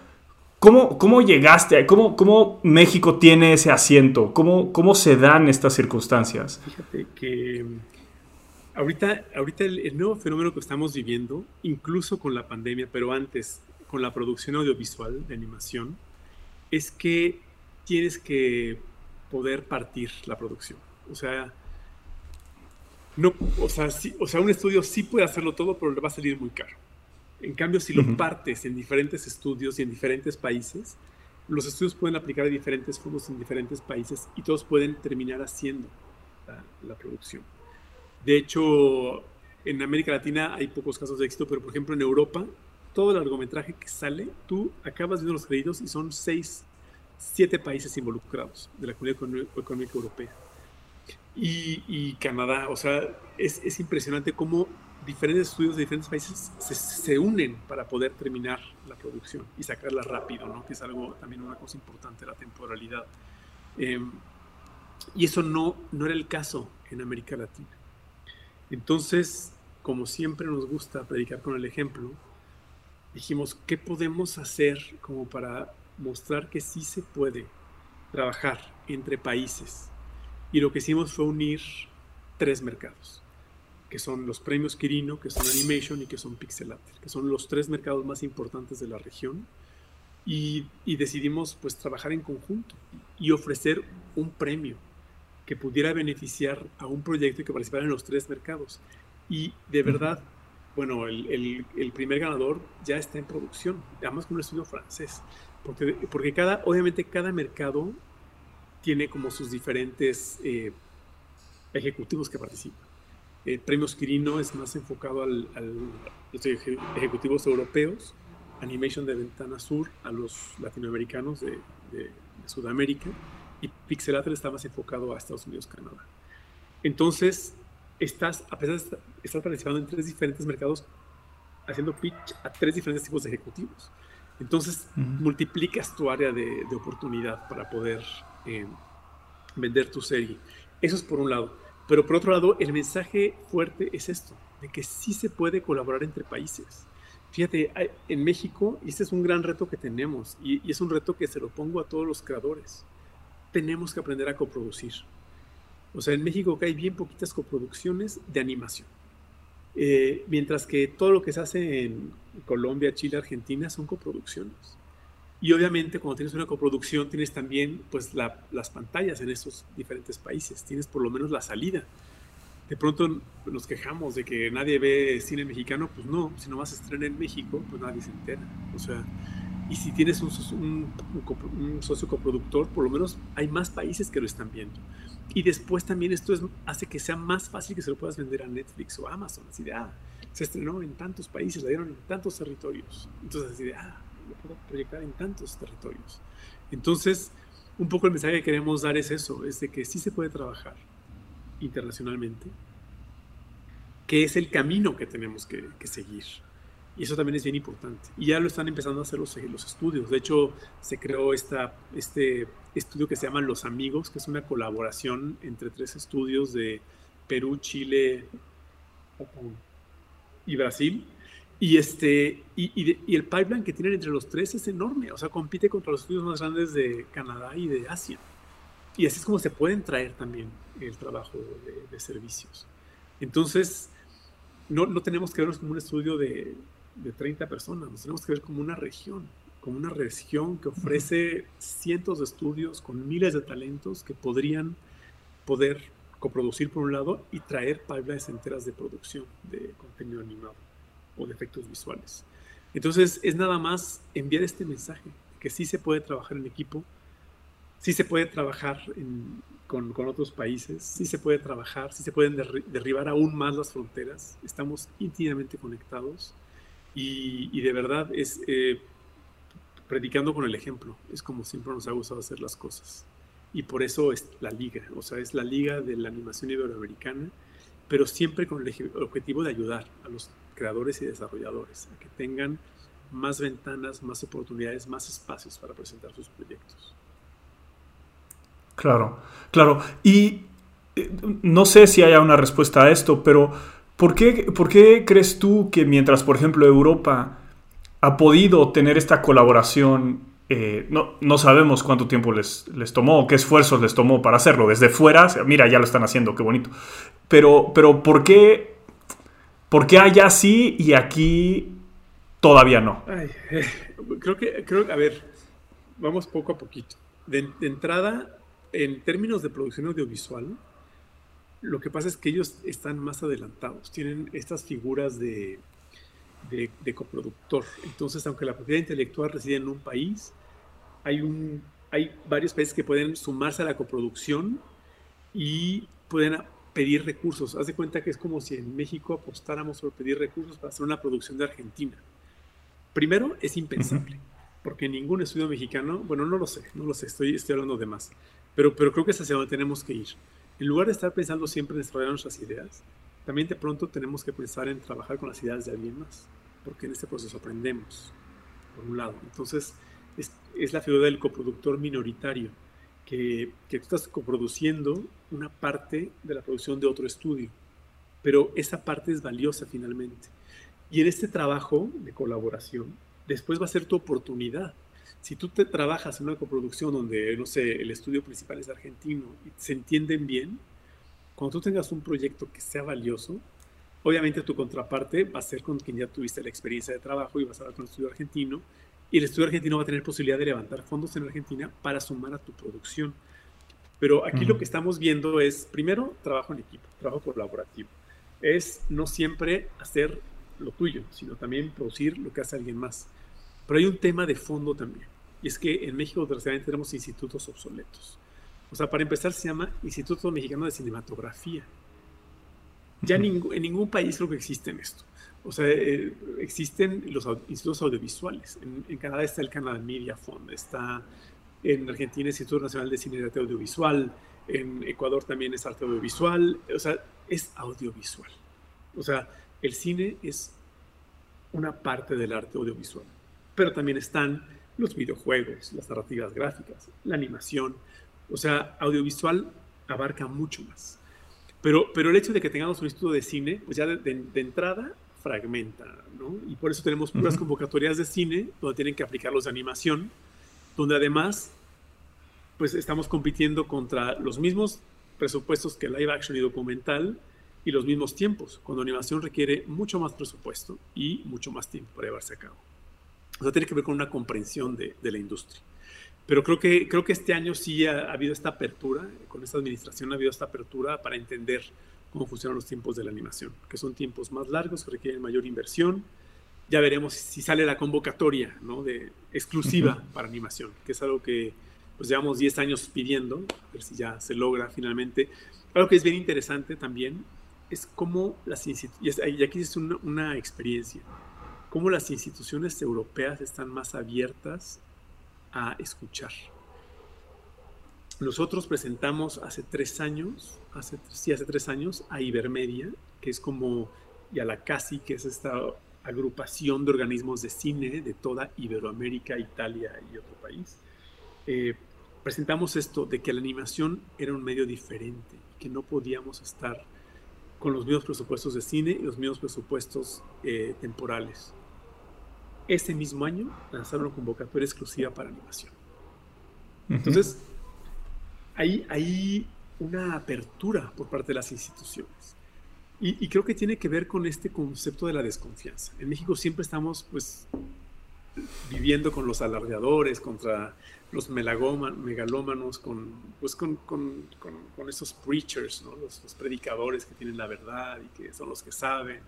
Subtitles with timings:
[0.59, 1.85] cómo, cómo llegaste?
[1.85, 4.33] ¿Cómo, ¿Cómo México tiene ese asiento?
[4.33, 6.61] ¿Cómo, ¿Cómo se dan estas circunstancias?
[6.63, 7.65] Fíjate que
[8.73, 14.01] ahorita, ahorita el nuevo fenómeno que estamos viviendo, incluso con la pandemia, pero antes, con
[14.01, 15.97] la producción audiovisual de animación
[16.71, 17.39] es que
[17.85, 18.77] tienes que
[19.31, 20.77] poder partir la producción.
[21.09, 21.53] O sea,
[23.15, 26.11] no, o sea, o sea, un estudio sí puede hacerlo todo, pero le va a
[26.11, 26.75] salir muy caro.
[27.41, 30.97] En cambio, si lo partes en diferentes estudios y en diferentes países,
[31.47, 35.87] los estudios pueden aplicar a diferentes fondos en diferentes países y todos pueden terminar haciendo
[36.45, 37.41] la, la producción.
[38.25, 39.23] De hecho,
[39.63, 42.45] en América Latina hay pocos casos de éxito, pero por ejemplo en Europa
[42.97, 46.63] todo el largometraje que sale, tú acabas viendo los créditos y son seis,
[47.19, 50.33] siete países involucrados de la Comunidad Económica Europea.
[51.35, 53.07] Y, Canadá, o sea,
[53.37, 54.67] es, es, impresionante cómo
[55.05, 60.01] diferentes estudios de diferentes países se, se, unen para poder terminar la producción y sacarla
[60.01, 60.65] rápido, ¿no?
[60.65, 63.05] Que es algo también una cosa importante, la temporalidad.
[63.77, 64.11] Em,
[65.13, 67.77] y eso no, no era el caso en América Latina.
[68.71, 72.11] Entonces, como siempre nos gusta predicar con el ejemplo,
[73.17, 77.47] dijimos, ¿qué podemos hacer como para mostrar que sí se puede
[78.11, 79.89] trabajar entre países?
[80.51, 81.59] Y lo que hicimos fue unir
[82.37, 83.23] tres mercados,
[83.89, 87.47] que son los premios Quirino, que son Animation y que son Pixelator, que son los
[87.47, 89.47] tres mercados más importantes de la región.
[90.23, 92.75] Y, decidimos pues trabajar en conjunto
[93.17, 93.83] y ofrecer
[94.15, 94.77] un premio
[95.47, 98.79] que pudiera beneficiar a un proyecto y que participara en los tres mercados.
[99.27, 100.21] Y de verdad
[100.77, 105.23] bueno, el, el, primer ganador ya está en producción, además con un estudio francés,
[105.65, 107.91] porque, porque cada, obviamente cada mercado
[108.83, 110.71] tiene como sus diferentes eh,
[111.73, 112.79] ejecutivos que participan.
[113.43, 118.13] El premio Quirino es más enfocado al, a los ejecutivos europeos,
[118.61, 121.59] Animation de Ventana Sur a los latinoamericanos de,
[121.91, 122.11] de,
[122.45, 123.09] Sudamérica
[123.61, 126.05] y Pixelatel está más enfocado a Estados Unidos, Canadá.
[126.83, 127.55] Entonces,
[127.99, 130.85] estás, a pesar de estar participando en tres diferentes mercados,
[131.67, 133.91] haciendo pitch a tres diferentes tipos de ejecutivos.
[134.39, 138.03] Entonces, multiplicas tu área de, de oportunidad para poder
[138.45, 138.67] eh,
[139.55, 140.37] vender tu serie.
[140.81, 141.57] Eso es por un lado.
[141.87, 146.03] Pero por otro lado, el mensaje fuerte es esto, de que sí se puede colaborar
[146.03, 146.85] entre países.
[147.31, 147.71] Fíjate,
[148.07, 151.15] en México, y este es un gran reto que tenemos, y, y es un reto
[151.15, 152.85] que se lo pongo a todos los creadores.
[153.51, 154.93] Tenemos que aprender a coproducir.
[155.93, 158.87] O sea, en México hay bien poquitas coproducciones de animación.
[159.75, 162.11] Eh, mientras que todo lo que se hace en
[162.45, 164.77] Colombia, Chile, Argentina son coproducciones.
[165.39, 170.63] Y obviamente cuando tienes una coproducción tienes también pues las pantallas en esos diferentes países,
[170.63, 171.83] tienes por lo menos la salida.
[172.69, 176.81] De pronto nos quejamos de que nadie ve cine mexicano, pues no, si nomás se
[176.81, 178.41] estrena en México, pues nadie se entera.
[178.75, 179.05] O sea,
[179.69, 180.93] y si tienes un, un,
[181.59, 184.79] un, socio coproductor, por lo menos hay más países que lo están viendo.
[185.33, 188.43] Y después también esto es, hace que sea más fácil que se lo puedas vender
[188.43, 189.43] a Netflix o Amazon.
[189.49, 189.91] Así de, ah,
[190.31, 193.09] se estrenó en tantos países, la dieron en tantos territorios.
[193.21, 193.97] Entonces, así de, ah,
[194.29, 196.21] lo puedo proyectar en tantos territorios.
[196.71, 197.31] Entonces,
[197.77, 200.29] un poco el mensaje que queremos dar es eso, es de que sí se puede
[200.29, 200.75] trabajar
[201.59, 202.47] internacionalmente,
[204.05, 206.23] que es el camino que tenemos que, que seguir.
[206.97, 208.09] Y eso también es bien importante.
[208.17, 210.09] Y ya lo están empezando a hacer los, los estudios.
[210.09, 214.41] De hecho, se creó esta, este estudio que se llama Los Amigos, que es una
[214.41, 216.81] colaboración entre tres estudios de
[217.27, 218.25] Perú, Chile
[220.45, 221.05] y Brasil.
[221.59, 225.11] Y, este, y, el pipeline que tienen entre los tres es enorme.
[225.11, 228.17] O sea, compite contra los estudios más grandes de Canadá y de Asia.
[228.95, 230.49] Y así es como se pueden traer también
[230.81, 232.65] el trabajo de, de servicios.
[233.19, 233.89] Entonces,
[234.69, 236.55] no, no tenemos que vernos como un estudio de
[237.03, 239.27] de 30 personas, nos tenemos que ver como una región,
[239.61, 244.75] como una región que ofrece cientos de estudios con miles de talentos que podrían
[245.45, 245.81] poder
[246.19, 250.55] coproducir por un lado y traer pipelines enteras de producción de contenido animado
[251.17, 252.23] o de efectos visuales.
[252.73, 256.83] Entonces es nada más enviar este mensaje, que sí se puede trabajar en equipo,
[257.79, 258.81] sí se puede trabajar
[259.67, 263.71] con, con, otros países, sí se puede trabajar, sí se pueden derribar aún más las
[263.71, 266.33] fronteras, estamos íntimamente conectados
[266.99, 268.81] y, de verdad es eh,
[269.87, 270.95] predicando con el ejemplo.
[271.13, 273.05] Es como siempre nos ha gustado hacer las cosas.
[273.53, 277.29] Y por eso es la liga, o sea, es la liga de la animación iberoamericana,
[277.87, 282.57] pero siempre con el objetivo de ayudar a los creadores y desarrolladores a que tengan
[283.11, 286.95] más ventanas, más oportunidades, más espacios para presentar sus proyectos.
[288.75, 289.19] Claro,
[289.51, 289.81] claro.
[290.03, 290.45] Y
[290.95, 291.11] eh,
[291.43, 293.53] no sé si haya una respuesta a esto, pero
[293.97, 297.39] ¿Por qué, crees tú que mientras, por ejemplo, Europa
[297.99, 300.19] ha podido tener esta colaboración,
[300.49, 304.67] eh, no, sabemos cuánto tiempo les, les tomó, qué esfuerzos les tomó para hacerlo?
[304.67, 306.69] Desde fuera, mira, ya lo están haciendo, qué bonito.
[307.27, 308.75] Pero, pero ¿por qué,
[309.67, 311.71] por qué allá sí y aquí
[312.39, 313.03] todavía no?
[314.19, 315.23] creo que, creo, a ver,
[315.97, 316.95] vamos poco a poquito.
[317.25, 318.37] de entrada,
[318.73, 320.55] en términos de producción audiovisual,
[321.61, 325.59] lo que pasa es que ellos están más adelantados, tienen estas figuras de,
[326.49, 327.65] de, coproductor.
[327.83, 330.33] Entonces, aunque la propiedad intelectual reside en un país,
[331.03, 334.59] hay, un, hay varios países que pueden sumarse a la coproducción
[335.33, 336.37] y pueden
[336.73, 337.55] pedir recursos.
[337.55, 340.85] Haz de cuenta que es como si en México apostáramos por pedir recursos para hacer
[340.85, 341.97] una producción de Argentina.
[342.93, 344.19] Primero, es impensable,
[344.63, 347.85] porque ningún estudio mexicano, bueno, no lo sé, no lo sé, estoy, estoy hablando de
[347.85, 348.11] más,
[348.55, 350.07] pero, pero creo que es hacia donde tenemos que ir
[350.59, 352.81] en lugar de estar pensando siempre en desarrollar nuestras ideas,
[353.25, 356.25] también de pronto tenemos que pensar en trabajar con las ideas de alguien más,
[356.63, 358.11] porque en este proceso aprendemos,
[358.75, 359.15] por un lado.
[359.23, 359.73] Entonces,
[360.17, 362.49] es, la figura del coproductor minoritario,
[363.05, 367.49] que, que, tú estás coproduciendo una parte de la producción de otro estudio,
[368.23, 370.29] pero esa parte es valiosa finalmente.
[370.89, 372.93] Y en este trabajo de colaboración,
[373.27, 374.73] después va a ser tu oportunidad
[375.21, 379.25] si tú te trabajas en una coproducción donde, no sé, el estudio principal es argentino
[379.45, 380.59] y se entienden bien,
[381.35, 383.39] cuando tú tengas un proyecto que sea valioso,
[384.03, 387.43] obviamente tu contraparte va a ser con quien ya tuviste la experiencia de trabajo y
[387.43, 388.61] vas a hablar con el estudio argentino,
[389.11, 392.33] y el estudio argentino va a tener posibilidad de levantar fondos en Argentina para sumar
[392.33, 393.13] a tu producción.
[393.99, 397.89] Pero aquí lo que estamos viendo es, primero, trabajo en equipo, trabajo colaborativo.
[398.41, 400.21] Es no siempre hacer
[400.59, 403.07] lo tuyo, sino también producir lo que hace alguien más.
[403.67, 405.07] Pero hay un tema de fondo también,
[405.41, 408.17] y es que en México desgraciadamente tenemos institutos obsoletos.
[408.71, 411.63] O sea, para empezar se llama Instituto Mexicano de Cinematografía.
[413.01, 415.03] Ya en ningún país creo que existe esto.
[415.43, 418.59] O sea, eh, existen los institutos audiovisuales.
[418.61, 421.01] En, Canadá está el Canada Media Fund, está
[421.63, 424.11] en Argentina el Instituto Nacional de Cine y Arte Audiovisual,
[424.47, 428.29] en Ecuador también es arte audiovisual, o sea, es audiovisual.
[428.95, 429.29] O sea,
[429.61, 430.51] el cine es
[431.53, 433.05] una parte del arte audiovisual,
[433.57, 434.45] pero también están
[434.77, 437.75] los videojuegos, las narrativas gráficas, la animación.
[438.29, 439.47] O sea, audiovisual
[439.87, 440.99] abarca mucho más.
[441.63, 444.93] Pero, pero el hecho de que tengamos un instituto de cine, pues ya de, entrada
[445.23, 445.85] fragmenta,
[446.19, 446.35] ¿no?
[446.47, 450.11] Y por eso tenemos puras convocatorias de cine donde tienen que aplicar los de animación,
[450.77, 451.51] donde además,
[452.59, 454.81] pues estamos compitiendo contra los mismos
[455.17, 457.19] presupuestos que live action y documental,
[457.65, 462.09] y los mismos tiempos, cuando animación requiere mucho más presupuesto y mucho más tiempo para
[462.09, 462.55] llevarse a cabo.
[463.39, 465.61] O sea, tiene que ver con una comprensión de, de la industria.
[466.27, 470.11] Pero creo que, creo que este año sí ha, habido esta apertura, con esta administración
[470.11, 471.63] ha habido esta apertura para entender
[472.11, 475.45] cómo funcionan los tiempos de la animación, que son tiempos más largos, que requieren mayor
[475.45, 476.03] inversión.
[476.69, 478.83] Ya veremos si sale la convocatoria ¿no?
[478.83, 481.53] de, exclusiva para animación, que es algo que
[481.95, 485.29] pues llevamos 10 años pidiendo, a ver si ya se logra finalmente.
[485.73, 487.23] Algo que es bien interesante también
[487.69, 491.01] es cómo las instituciones, y aquí es una, una experiencia,
[491.69, 494.79] cómo las instituciones europeas están más abiertas
[495.51, 496.31] a escuchar.
[498.19, 502.89] Nosotros presentamos hace tres años, hace, sí, hace tres años, a Ibermedia,
[503.21, 503.89] que es como,
[504.33, 505.61] y a la CASI, que es esta
[506.03, 510.77] agrupación de organismos de cine de toda Iberoamérica, Italia y otro país.
[511.45, 511.75] Eh,
[512.23, 516.85] presentamos esto de que la animación era un medio diferente, que no podíamos estar
[517.59, 521.53] con los mismos presupuestos de cine y los mismos presupuestos eh, temporales.
[522.67, 525.71] Ese mismo año lanzaron una convocatoria exclusiva para animación.
[526.89, 527.37] Entonces,
[528.55, 529.47] hay, hay
[529.79, 532.35] una apertura por parte de las instituciones.
[532.99, 535.93] Y, y, creo que tiene que ver con este concepto de la desconfianza.
[535.99, 537.47] En México siempre estamos, pues,
[538.69, 540.73] viviendo con los alardeadores, contra
[541.11, 544.27] los megalómanos, con, pues con, con,
[544.75, 545.95] con, esos preachers, ¿no?
[545.95, 549.21] los, predicadores que tienen la verdad y que son los que saben.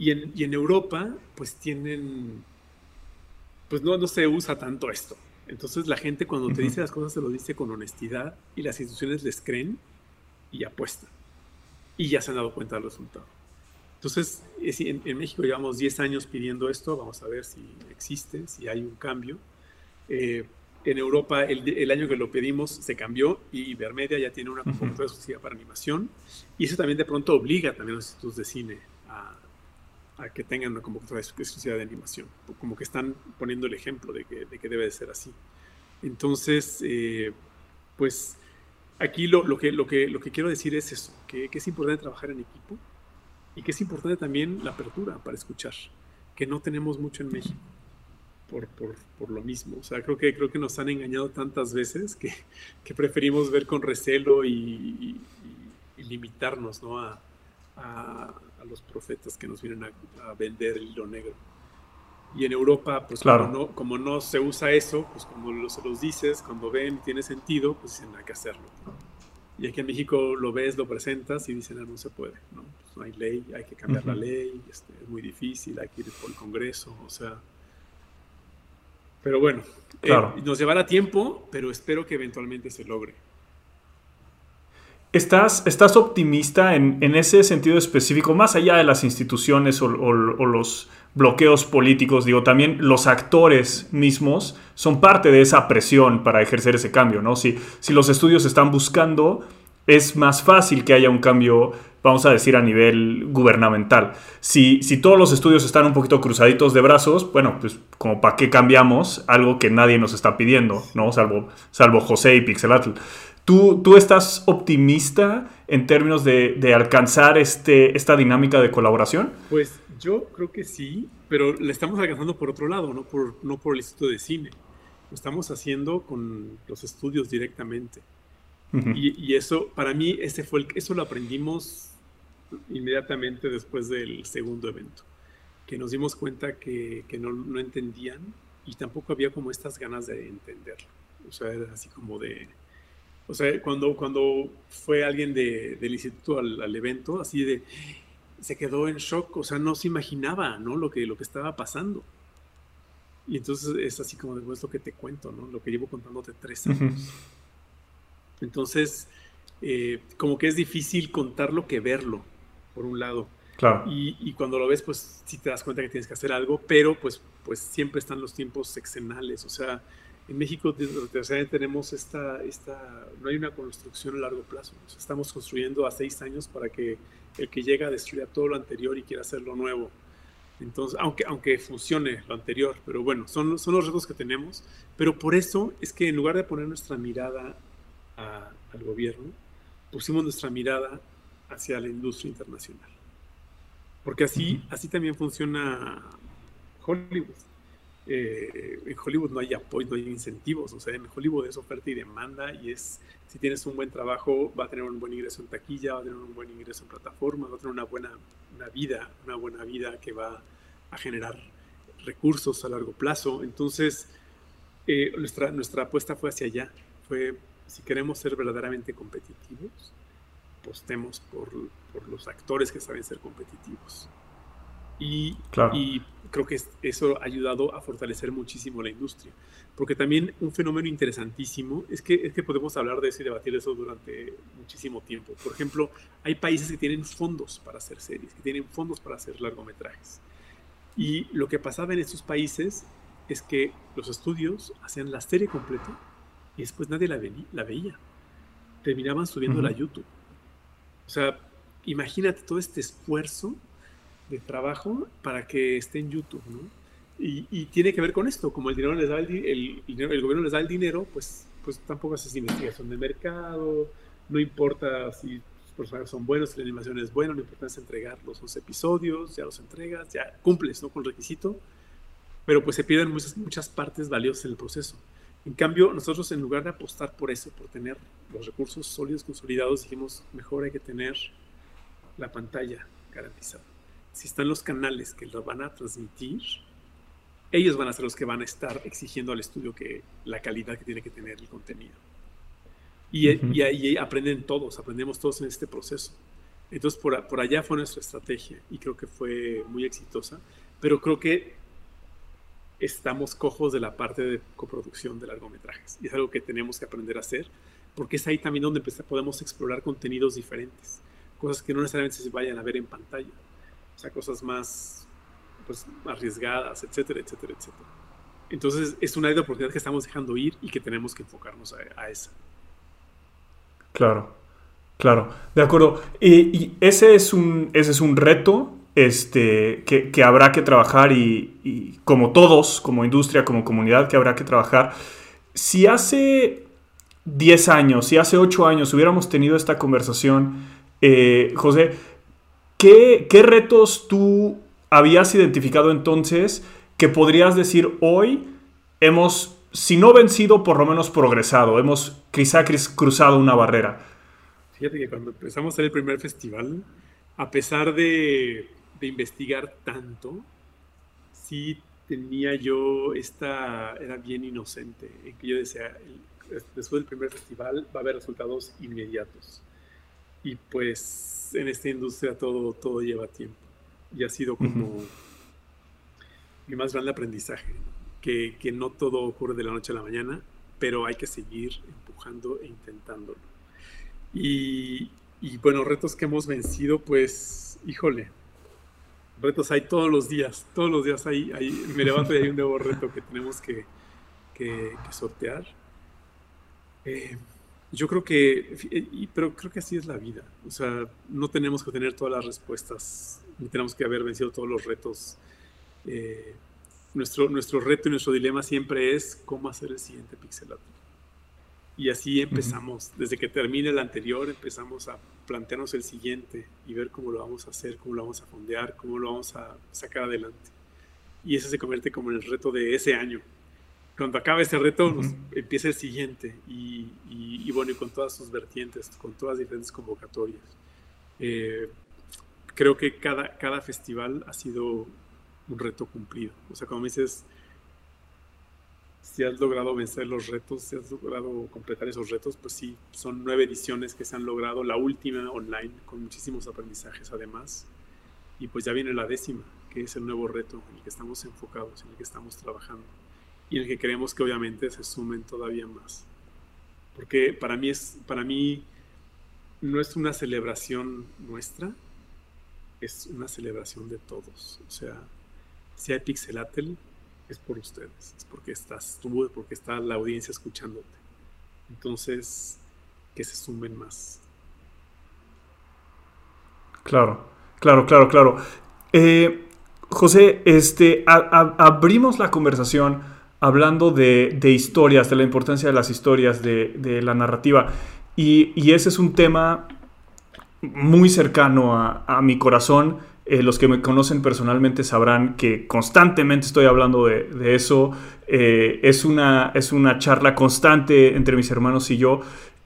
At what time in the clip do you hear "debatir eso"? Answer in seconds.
233.24-233.74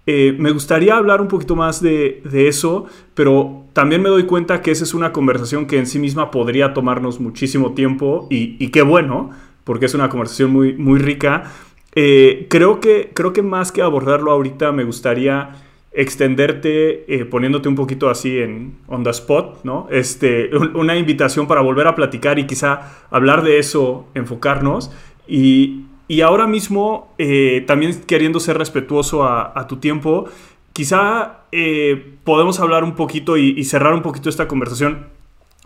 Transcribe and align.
Eh, 0.06 0.34
me 0.38 0.50
gustaría 0.50 0.96
hablar 0.96 1.22
un 1.22 1.28
poquito 1.28 1.56
más 1.56 1.80
de, 1.80 2.20
eso, 2.30 2.84
pero 3.14 3.64
también 3.72 4.02
me 4.02 4.10
doy 4.10 4.24
cuenta 4.24 4.60
que 4.60 4.70
esa 4.70 4.84
es 4.84 4.92
una 4.92 5.12
conversación 5.12 5.66
que 5.66 5.78
en 5.78 5.86
sí 5.86 5.98
misma 5.98 6.30
podría 6.30 6.74
tomarnos 6.74 7.20
muchísimo 7.20 7.72
tiempo 7.72 8.26
y, 8.30 8.68
qué 8.68 8.82
bueno, 8.82 9.30
porque 9.64 9.86
es 9.86 9.94
una 9.94 10.08
conversación 10.08 10.50
muy, 10.50 10.74
muy 10.74 10.98
rica. 10.98 11.50
Eh, 11.94 12.46
creo, 12.50 12.80
que, 12.80 13.10
creo 13.14 13.32
que 13.32 13.42
más 13.42 13.72
que 13.72 13.82
abordarlo 13.82 14.30
ahorita 14.30 14.72
me 14.72 14.84
gustaría 14.84 15.56
extenderte 15.92 17.04
eh, 17.14 17.24
poniéndote 17.24 17.68
un 17.68 17.76
poquito 17.76 18.10
así 18.10 18.38
en 18.38 18.78
on 18.88 19.04
the 19.04 19.10
spot, 19.10 19.62
¿no? 19.62 19.86
Este, 19.90 20.50
una 20.74 20.96
invitación 20.96 21.46
para 21.46 21.60
volver 21.60 21.86
a 21.86 21.94
platicar 21.94 22.38
y 22.38 22.46
quizá 22.46 23.06
hablar 23.10 23.42
de 23.42 23.58
eso, 23.58 24.08
enfocarnos 24.14 24.90
y, 25.28 25.84
y 26.08 26.20
ahora 26.22 26.48
mismo, 26.48 27.14
eh, 27.18 27.62
también 27.66 28.02
queriendo 28.06 28.40
ser 28.40 28.58
respetuoso 28.58 29.24
a, 29.24 29.66
tu 29.68 29.76
tiempo, 29.76 30.26
quizá 30.72 31.44
podemos 32.24 32.58
hablar 32.58 32.82
un 32.82 32.96
poquito 32.96 33.36
y, 33.36 33.62
cerrar 33.62 33.94
un 33.94 34.02
poquito 34.02 34.28
esta 34.28 34.48
conversación 34.48 35.13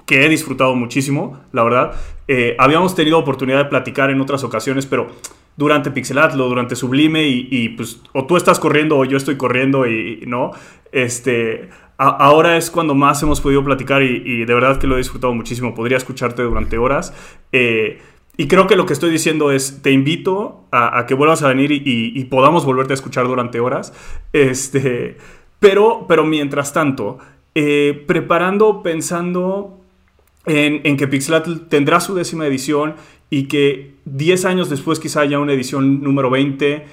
que 0.09 0.25
he 0.25 0.29
disfrutado 0.31 0.75
muchísimo, 0.75 1.39
la 1.53 1.63
verdad. 1.63 1.93
Eh, 2.29 2.57
habíamos 2.59 2.95
tenido 2.95 3.19
oportunidad 3.19 3.59
de 3.59 3.65
platicar 3.67 4.09
en 4.09 4.23
otras 4.23 4.43
ocasiones, 4.43 4.87
pero 4.87 5.09
durante 5.55 5.91
Pixelatlo, 5.91 6.49
durante 6.49 6.77
Sublime, 6.77 7.29
y, 7.29 7.69
pues 7.71 8.01
o 8.15 8.25
tú 8.25 8.39
estás 8.39 8.59
corriendo 8.59 8.97
o 8.97 9.05
yo 9.05 9.19
estoy 9.19 9.37
corriendo 9.37 9.87
y, 9.87 10.25
no. 10.27 10.53
Este, 10.93 11.69
ahora 11.99 12.57
es 12.57 12.71
cuando 12.71 12.95
más 12.95 13.23
hemos 13.23 13.43
podido 13.43 13.63
platicar 13.63 14.03
y, 14.03 14.47
de 14.47 14.55
verdad 14.55 14.79
que 14.79 14.87
lo 14.87 14.95
he 14.95 14.99
disfrutado 14.99 15.35
muchísimo. 15.35 15.75
Podría 15.75 15.99
escucharte 15.99 16.43
durante 16.43 16.79
horas. 16.79 17.13
Y 17.53 18.47
creo 18.47 18.67
que 18.67 18.77
lo 18.77 18.87
que 18.87 18.95
estoy 18.95 19.11
diciendo 19.11 19.53
es, 19.53 19.83
te 19.83 19.91
invito 19.91 20.65
a, 20.73 21.05
que 21.07 21.13
vuelvas 21.13 21.43
a 21.43 21.49
venir 21.49 21.71
y, 21.71 22.25
podamos 22.31 22.65
volverte 22.65 22.95
a 22.95 22.95
escuchar 22.95 23.27
durante 23.27 23.61
horas. 23.61 23.93
Este, 24.33 25.19
pero, 25.59 26.07
pero 26.09 26.25
mientras 26.25 26.73
tanto, 26.73 27.19
eh, 27.55 28.05
preparando, 28.07 28.83
pensando 28.83 29.78
en, 30.47 30.97
que 30.97 31.09
Pixelatl 31.09 31.69
tendrá 31.69 32.01
su 32.01 32.15
décima 32.15 32.47
edición 32.47 32.95
y 33.31 33.49
que 33.49 33.95
10 34.07 34.45
años 34.45 34.71
después 34.71 35.01
quizá 35.01 35.21
haya 35.21 35.39
una 35.39 35.53
edición 35.53 36.03
número 36.03 36.31
20, 36.31 36.87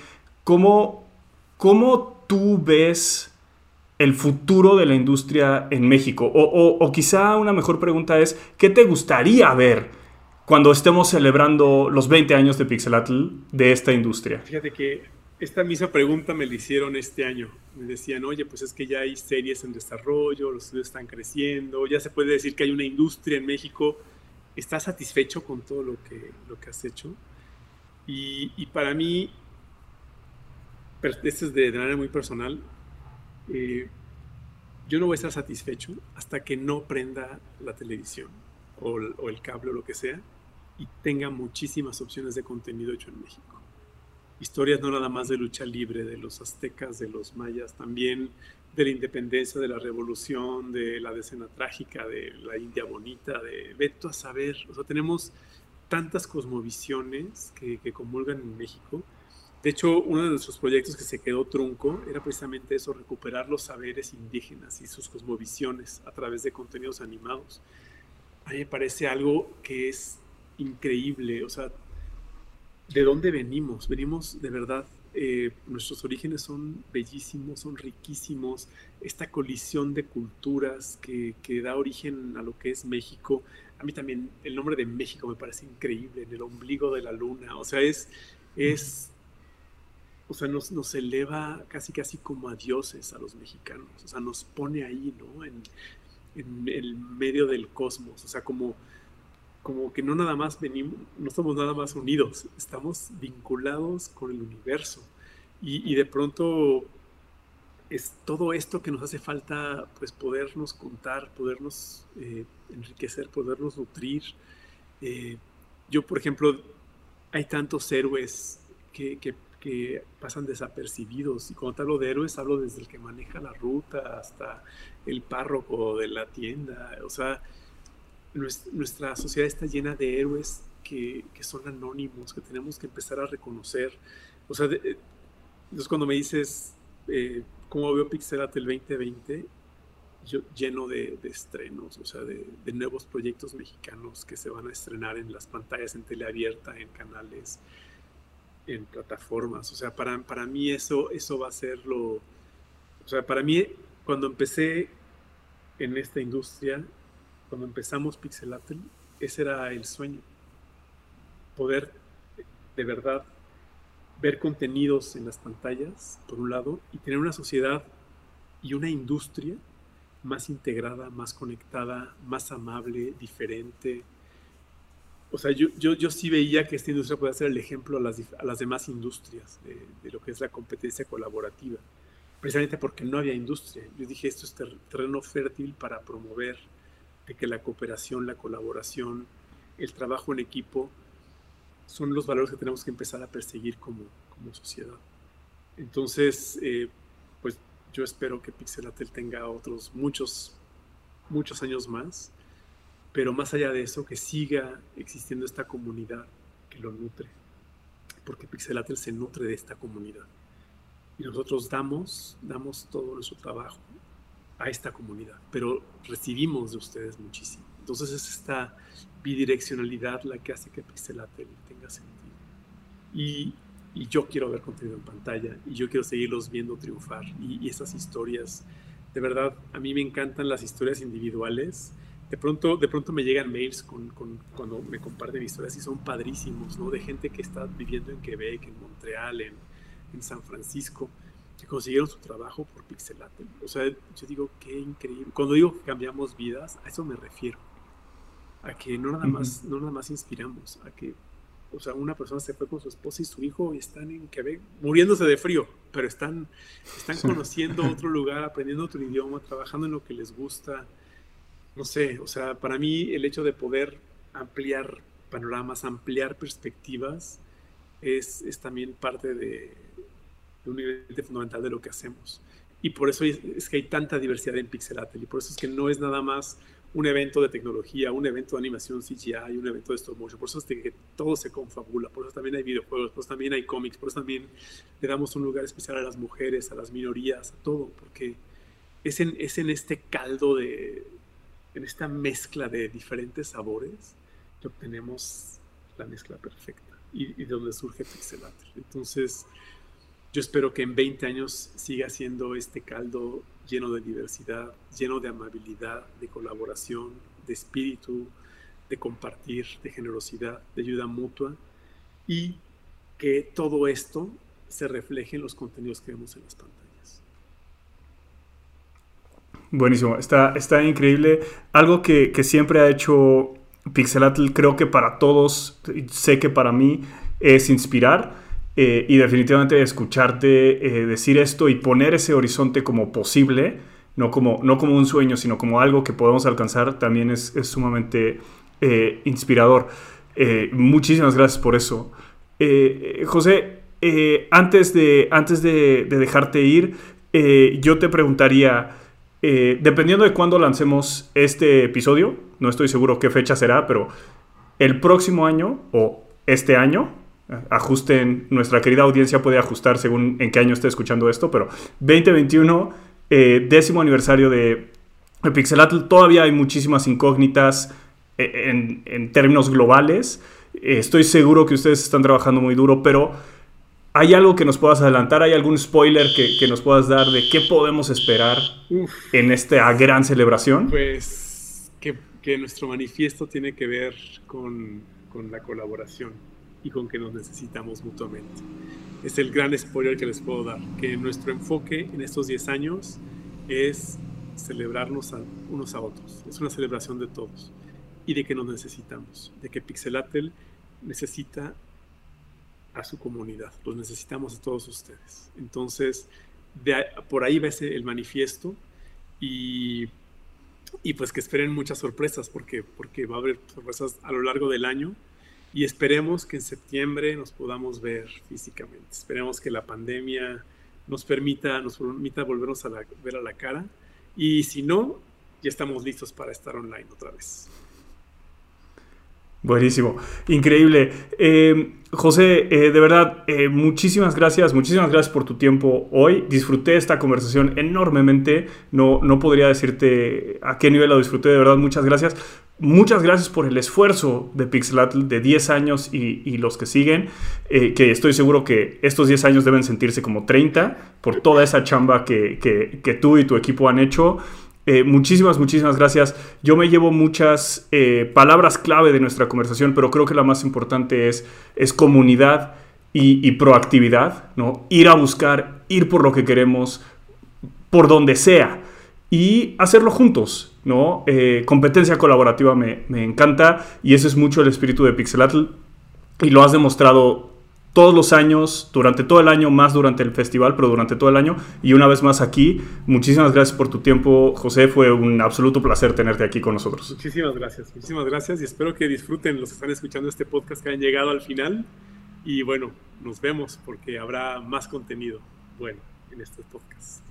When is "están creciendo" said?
20.87-21.85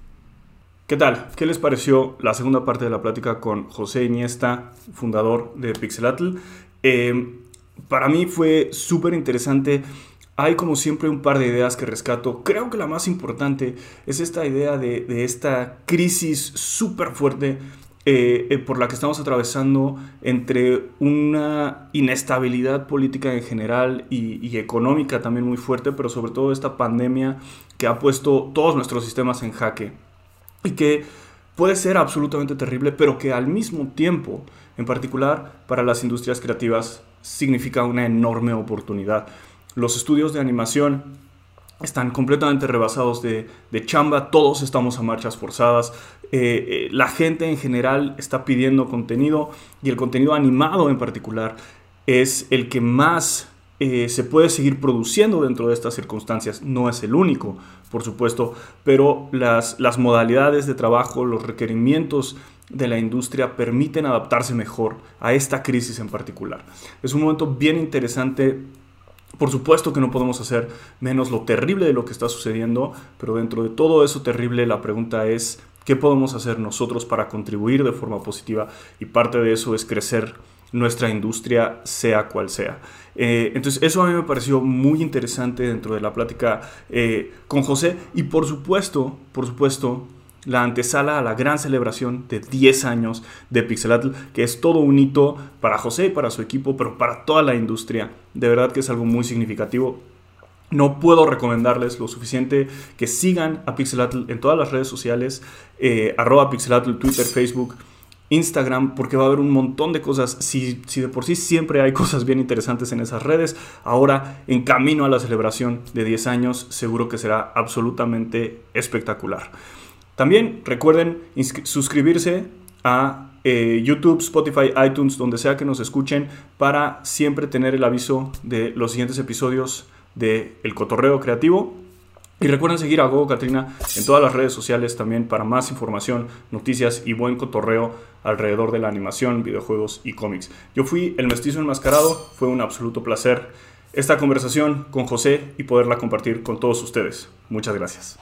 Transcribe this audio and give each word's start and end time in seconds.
¿Qué 0.86 0.96
tal? 0.96 1.28
¿Qué 1.36 1.44
les 1.44 1.58
pareció 1.58 2.16
la 2.20 2.32
segunda 2.32 2.64
parte 2.64 2.84
de 2.84 2.90
la 2.90 3.02
plática 3.02 3.38
con 3.38 3.64
José 3.64 4.04
Iniesta, 4.04 4.72
fundador 4.94 5.52
de 5.56 5.74
Pixelatl? 5.74 6.36
Eh, 6.82 7.34
para 7.88 8.08
mí 8.08 8.26
fue 8.26 8.70
súper 8.72 9.14
interesante 9.14 9.82
hay 10.36 10.56
como 10.56 10.76
siempre 10.76 11.08
un 11.08 11.20
par 11.20 11.38
de 11.38 11.46
ideas 11.46 11.76
que 11.76 11.86
rescato. 11.86 12.42
Creo 12.42 12.70
que 12.70 12.76
la 12.76 12.86
más 12.86 13.06
importante 13.06 13.76
es 14.06 14.20
esta 14.20 14.44
idea 14.46 14.76
de, 14.76 15.24
esta 15.24 15.78
crisis 15.86 16.52
súper 16.54 17.12
fuerte 17.12 17.58
eh, 18.06 18.48
eh, 18.50 18.58
por 18.58 18.78
la 18.78 18.88
que 18.88 18.94
estamos 18.94 19.18
atravesando 19.20 19.96
entre 20.22 20.88
una 20.98 21.88
inestabilidad 21.92 22.86
política 22.86 23.32
en 23.32 23.42
general 23.42 24.06
y, 24.10 24.46
y, 24.46 24.58
económica 24.58 25.22
también 25.22 25.46
muy 25.46 25.56
fuerte, 25.56 25.92
pero 25.92 26.08
sobre 26.08 26.32
todo 26.32 26.52
esta 26.52 26.76
pandemia 26.76 27.38
que 27.78 27.86
ha 27.86 27.98
puesto 27.98 28.50
todos 28.54 28.76
nuestros 28.76 29.04
sistemas 29.04 29.42
en 29.42 29.52
jaque 29.52 29.92
y 30.64 30.72
que 30.72 31.04
puede 31.54 31.76
ser 31.76 31.96
absolutamente 31.96 32.56
terrible, 32.56 32.92
pero 32.92 33.16
que 33.16 33.32
al 33.32 33.46
mismo 33.46 33.88
tiempo, 33.94 34.42
en 34.76 34.84
particular 34.84 35.64
para 35.66 35.82
las 35.82 36.02
industrias 36.02 36.40
creativas, 36.40 37.02
significa 37.22 37.84
una 37.84 38.04
enorme 38.04 38.52
oportunidad. 38.52 39.28
Los 39.74 39.96
estudios 39.96 40.32
de 40.32 40.40
animación 40.40 41.02
están 41.82 42.10
completamente 42.10 42.66
rebasados 42.66 43.22
de, 43.22 43.48
chamba, 43.84 44.30
todos 44.30 44.62
estamos 44.62 44.98
a 44.98 45.02
marchas 45.02 45.36
forzadas, 45.36 45.92
eh, 46.32 46.66
eh, 46.68 46.88
la 46.90 47.08
gente 47.08 47.48
en 47.48 47.58
general 47.58 48.14
está 48.18 48.44
pidiendo 48.44 48.88
contenido 48.88 49.50
y 49.82 49.90
el 49.90 49.96
contenido 49.96 50.34
animado 50.34 50.90
en 50.90 50.98
particular 50.98 51.56
es 52.06 52.46
el 52.50 52.68
que 52.68 52.80
más 52.80 53.48
eh, 53.80 54.08
se 54.08 54.24
puede 54.24 54.48
seguir 54.48 54.80
produciendo 54.80 55.42
dentro 55.42 55.68
de 55.68 55.74
estas 55.74 55.94
circunstancias. 55.94 56.62
No 56.62 56.88
es 56.88 57.02
el 57.02 57.14
único, 57.14 57.56
por 57.90 58.02
supuesto, 58.02 58.54
pero 58.84 59.28
las, 59.32 59.78
las 59.80 59.98
modalidades 59.98 60.66
de 60.66 60.74
trabajo, 60.74 61.24
los 61.24 61.42
requerimientos 61.42 62.36
de 62.70 62.88
la 62.88 62.98
industria 62.98 63.56
permiten 63.56 64.06
adaptarse 64.06 64.54
mejor 64.54 64.96
a 65.20 65.34
esta 65.34 65.62
crisis 65.62 65.98
en 65.98 66.08
particular. 66.08 66.64
Es 67.02 67.14
un 67.14 67.22
momento 67.22 67.46
bien 67.46 67.76
interesante 67.76 68.60
por 69.38 69.50
supuesto 69.50 69.92
que 69.92 70.00
no 70.00 70.10
podemos 70.10 70.40
hacer 70.40 70.68
menos 71.00 71.30
lo 71.30 71.42
terrible 71.42 71.86
de 71.86 71.92
lo 71.92 72.04
que 72.04 72.12
está 72.12 72.28
sucediendo, 72.28 72.92
pero 73.18 73.36
dentro 73.36 73.62
de 73.62 73.70
todo 73.70 74.04
eso 74.04 74.22
terrible 74.22 74.66
la 74.66 74.80
pregunta 74.80 75.26
es, 75.26 75.60
¿qué 75.84 75.96
podemos 75.96 76.34
hacer 76.34 76.58
nosotros 76.58 77.04
para 77.04 77.28
contribuir 77.28 77.84
de 77.84 77.92
forma 77.92 78.22
positiva? 78.22 78.68
Y 79.00 79.06
parte 79.06 79.38
de 79.38 79.52
eso 79.52 79.74
es 79.74 79.84
crecer 79.84 80.34
nuestra 80.72 81.08
industria, 81.08 81.80
sea 81.84 82.28
cual 82.28 82.50
sea. 82.50 82.80
Eh, 83.14 83.52
entonces, 83.54 83.82
eso 83.82 84.02
a 84.02 84.08
mí 84.08 84.14
me 84.14 84.24
pareció 84.24 84.60
muy 84.60 85.02
interesante 85.02 85.62
dentro 85.62 85.94
de 85.94 86.00
la 86.00 86.12
plática 86.12 86.62
eh, 86.90 87.32
con 87.46 87.62
José. 87.62 87.96
Y 88.12 88.24
por 88.24 88.44
supuesto, 88.46 89.16
por 89.32 89.46
supuesto, 89.46 90.08
la 90.46 90.62
antesala 90.62 91.18
a 91.18 91.22
la 91.22 91.34
gran 91.34 91.58
celebración 91.58 92.24
de 92.28 92.40
10 92.40 92.84
años 92.84 93.22
de 93.50 93.62
Pixelatl, 93.62 94.10
que 94.32 94.42
es 94.42 94.60
todo 94.60 94.80
un 94.80 94.98
hito 94.98 95.36
para 95.60 95.78
José 95.78 96.06
y 96.06 96.10
para 96.10 96.30
su 96.30 96.42
equipo, 96.42 96.76
pero 96.76 96.98
para 96.98 97.24
toda 97.24 97.42
la 97.42 97.54
industria. 97.54 98.10
De 98.34 98.48
verdad 98.48 98.72
que 98.72 98.80
es 98.80 98.90
algo 98.90 99.04
muy 99.04 99.24
significativo. 99.24 100.00
No 100.70 100.98
puedo 100.98 101.26
recomendarles 101.26 102.00
lo 102.00 102.08
suficiente 102.08 102.68
que 102.96 103.06
sigan 103.06 103.62
a 103.66 103.74
Pixelatl 103.74 104.30
en 104.30 104.40
todas 104.40 104.58
las 104.58 104.72
redes 104.72 104.88
sociales, 104.88 105.42
eh, 105.78 106.14
arroba 106.18 106.50
Pixelatl, 106.50 106.94
Twitter, 106.94 107.24
Facebook, 107.24 107.76
Instagram, 108.30 108.94
porque 108.94 109.16
va 109.16 109.24
a 109.24 109.26
haber 109.26 109.40
un 109.40 109.50
montón 109.50 109.92
de 109.92 110.00
cosas. 110.00 110.36
Si, 110.40 110.82
si 110.86 111.00
de 111.00 111.08
por 111.08 111.24
sí 111.24 111.36
siempre 111.36 111.80
hay 111.80 111.92
cosas 112.02 112.24
bien 112.24 112.40
interesantes 112.40 112.90
en 112.92 113.00
esas 113.00 113.22
redes, 113.22 113.56
ahora 113.84 114.42
en 114.46 114.64
camino 114.64 115.04
a 115.04 115.08
la 115.08 115.20
celebración 115.20 115.80
de 115.92 116.04
10 116.04 116.26
años, 116.26 116.66
seguro 116.70 117.08
que 117.08 117.18
será 117.18 117.52
absolutamente 117.54 118.62
espectacular. 118.72 119.52
También 120.16 120.62
recuerden 120.64 121.18
suscribirse 121.64 122.44
a 122.84 123.32
eh, 123.44 123.82
YouTube, 123.84 124.20
Spotify, 124.20 124.72
iTunes, 124.86 125.18
donde 125.18 125.38
sea 125.38 125.56
que 125.56 125.64
nos 125.64 125.80
escuchen, 125.80 126.28
para 126.56 127.04
siempre 127.04 127.46
tener 127.46 127.74
el 127.74 127.84
aviso 127.84 128.32
de 128.42 128.70
los 128.70 128.92
siguientes 128.92 129.18
episodios 129.18 129.86
de 130.14 130.56
El 130.62 130.74
Cotorreo 130.74 131.20
Creativo. 131.20 131.74
Y 132.40 132.48
recuerden 132.48 132.78
seguir 132.78 133.00
a 133.00 133.06
Gogo 133.06 133.26
Katrina 133.26 133.76
en 133.96 134.04
todas 134.04 134.22
las 134.22 134.32
redes 134.32 134.52
sociales 134.52 134.96
también 134.96 135.28
para 135.28 135.44
más 135.44 135.70
información, 135.70 136.26
noticias 136.50 137.02
y 137.06 137.12
buen 137.12 137.36
cotorreo 137.36 137.94
alrededor 138.22 138.72
de 138.72 138.80
la 138.80 138.88
animación, 138.88 139.42
videojuegos 139.42 140.00
y 140.04 140.14
cómics. 140.14 140.50
Yo 140.74 140.84
fui 140.84 141.14
el 141.16 141.28
mestizo 141.28 141.60
enmascarado, 141.60 142.14
fue 142.34 142.48
un 142.48 142.60
absoluto 142.60 143.02
placer 143.02 143.50
esta 143.92 144.18
conversación 144.18 144.86
con 144.90 145.06
José 145.06 145.52
y 145.58 145.62
poderla 145.62 145.98
compartir 145.98 146.42
con 146.42 146.58
todos 146.58 146.82
ustedes. 146.82 147.28
Muchas 147.48 147.74
gracias. 147.74 148.18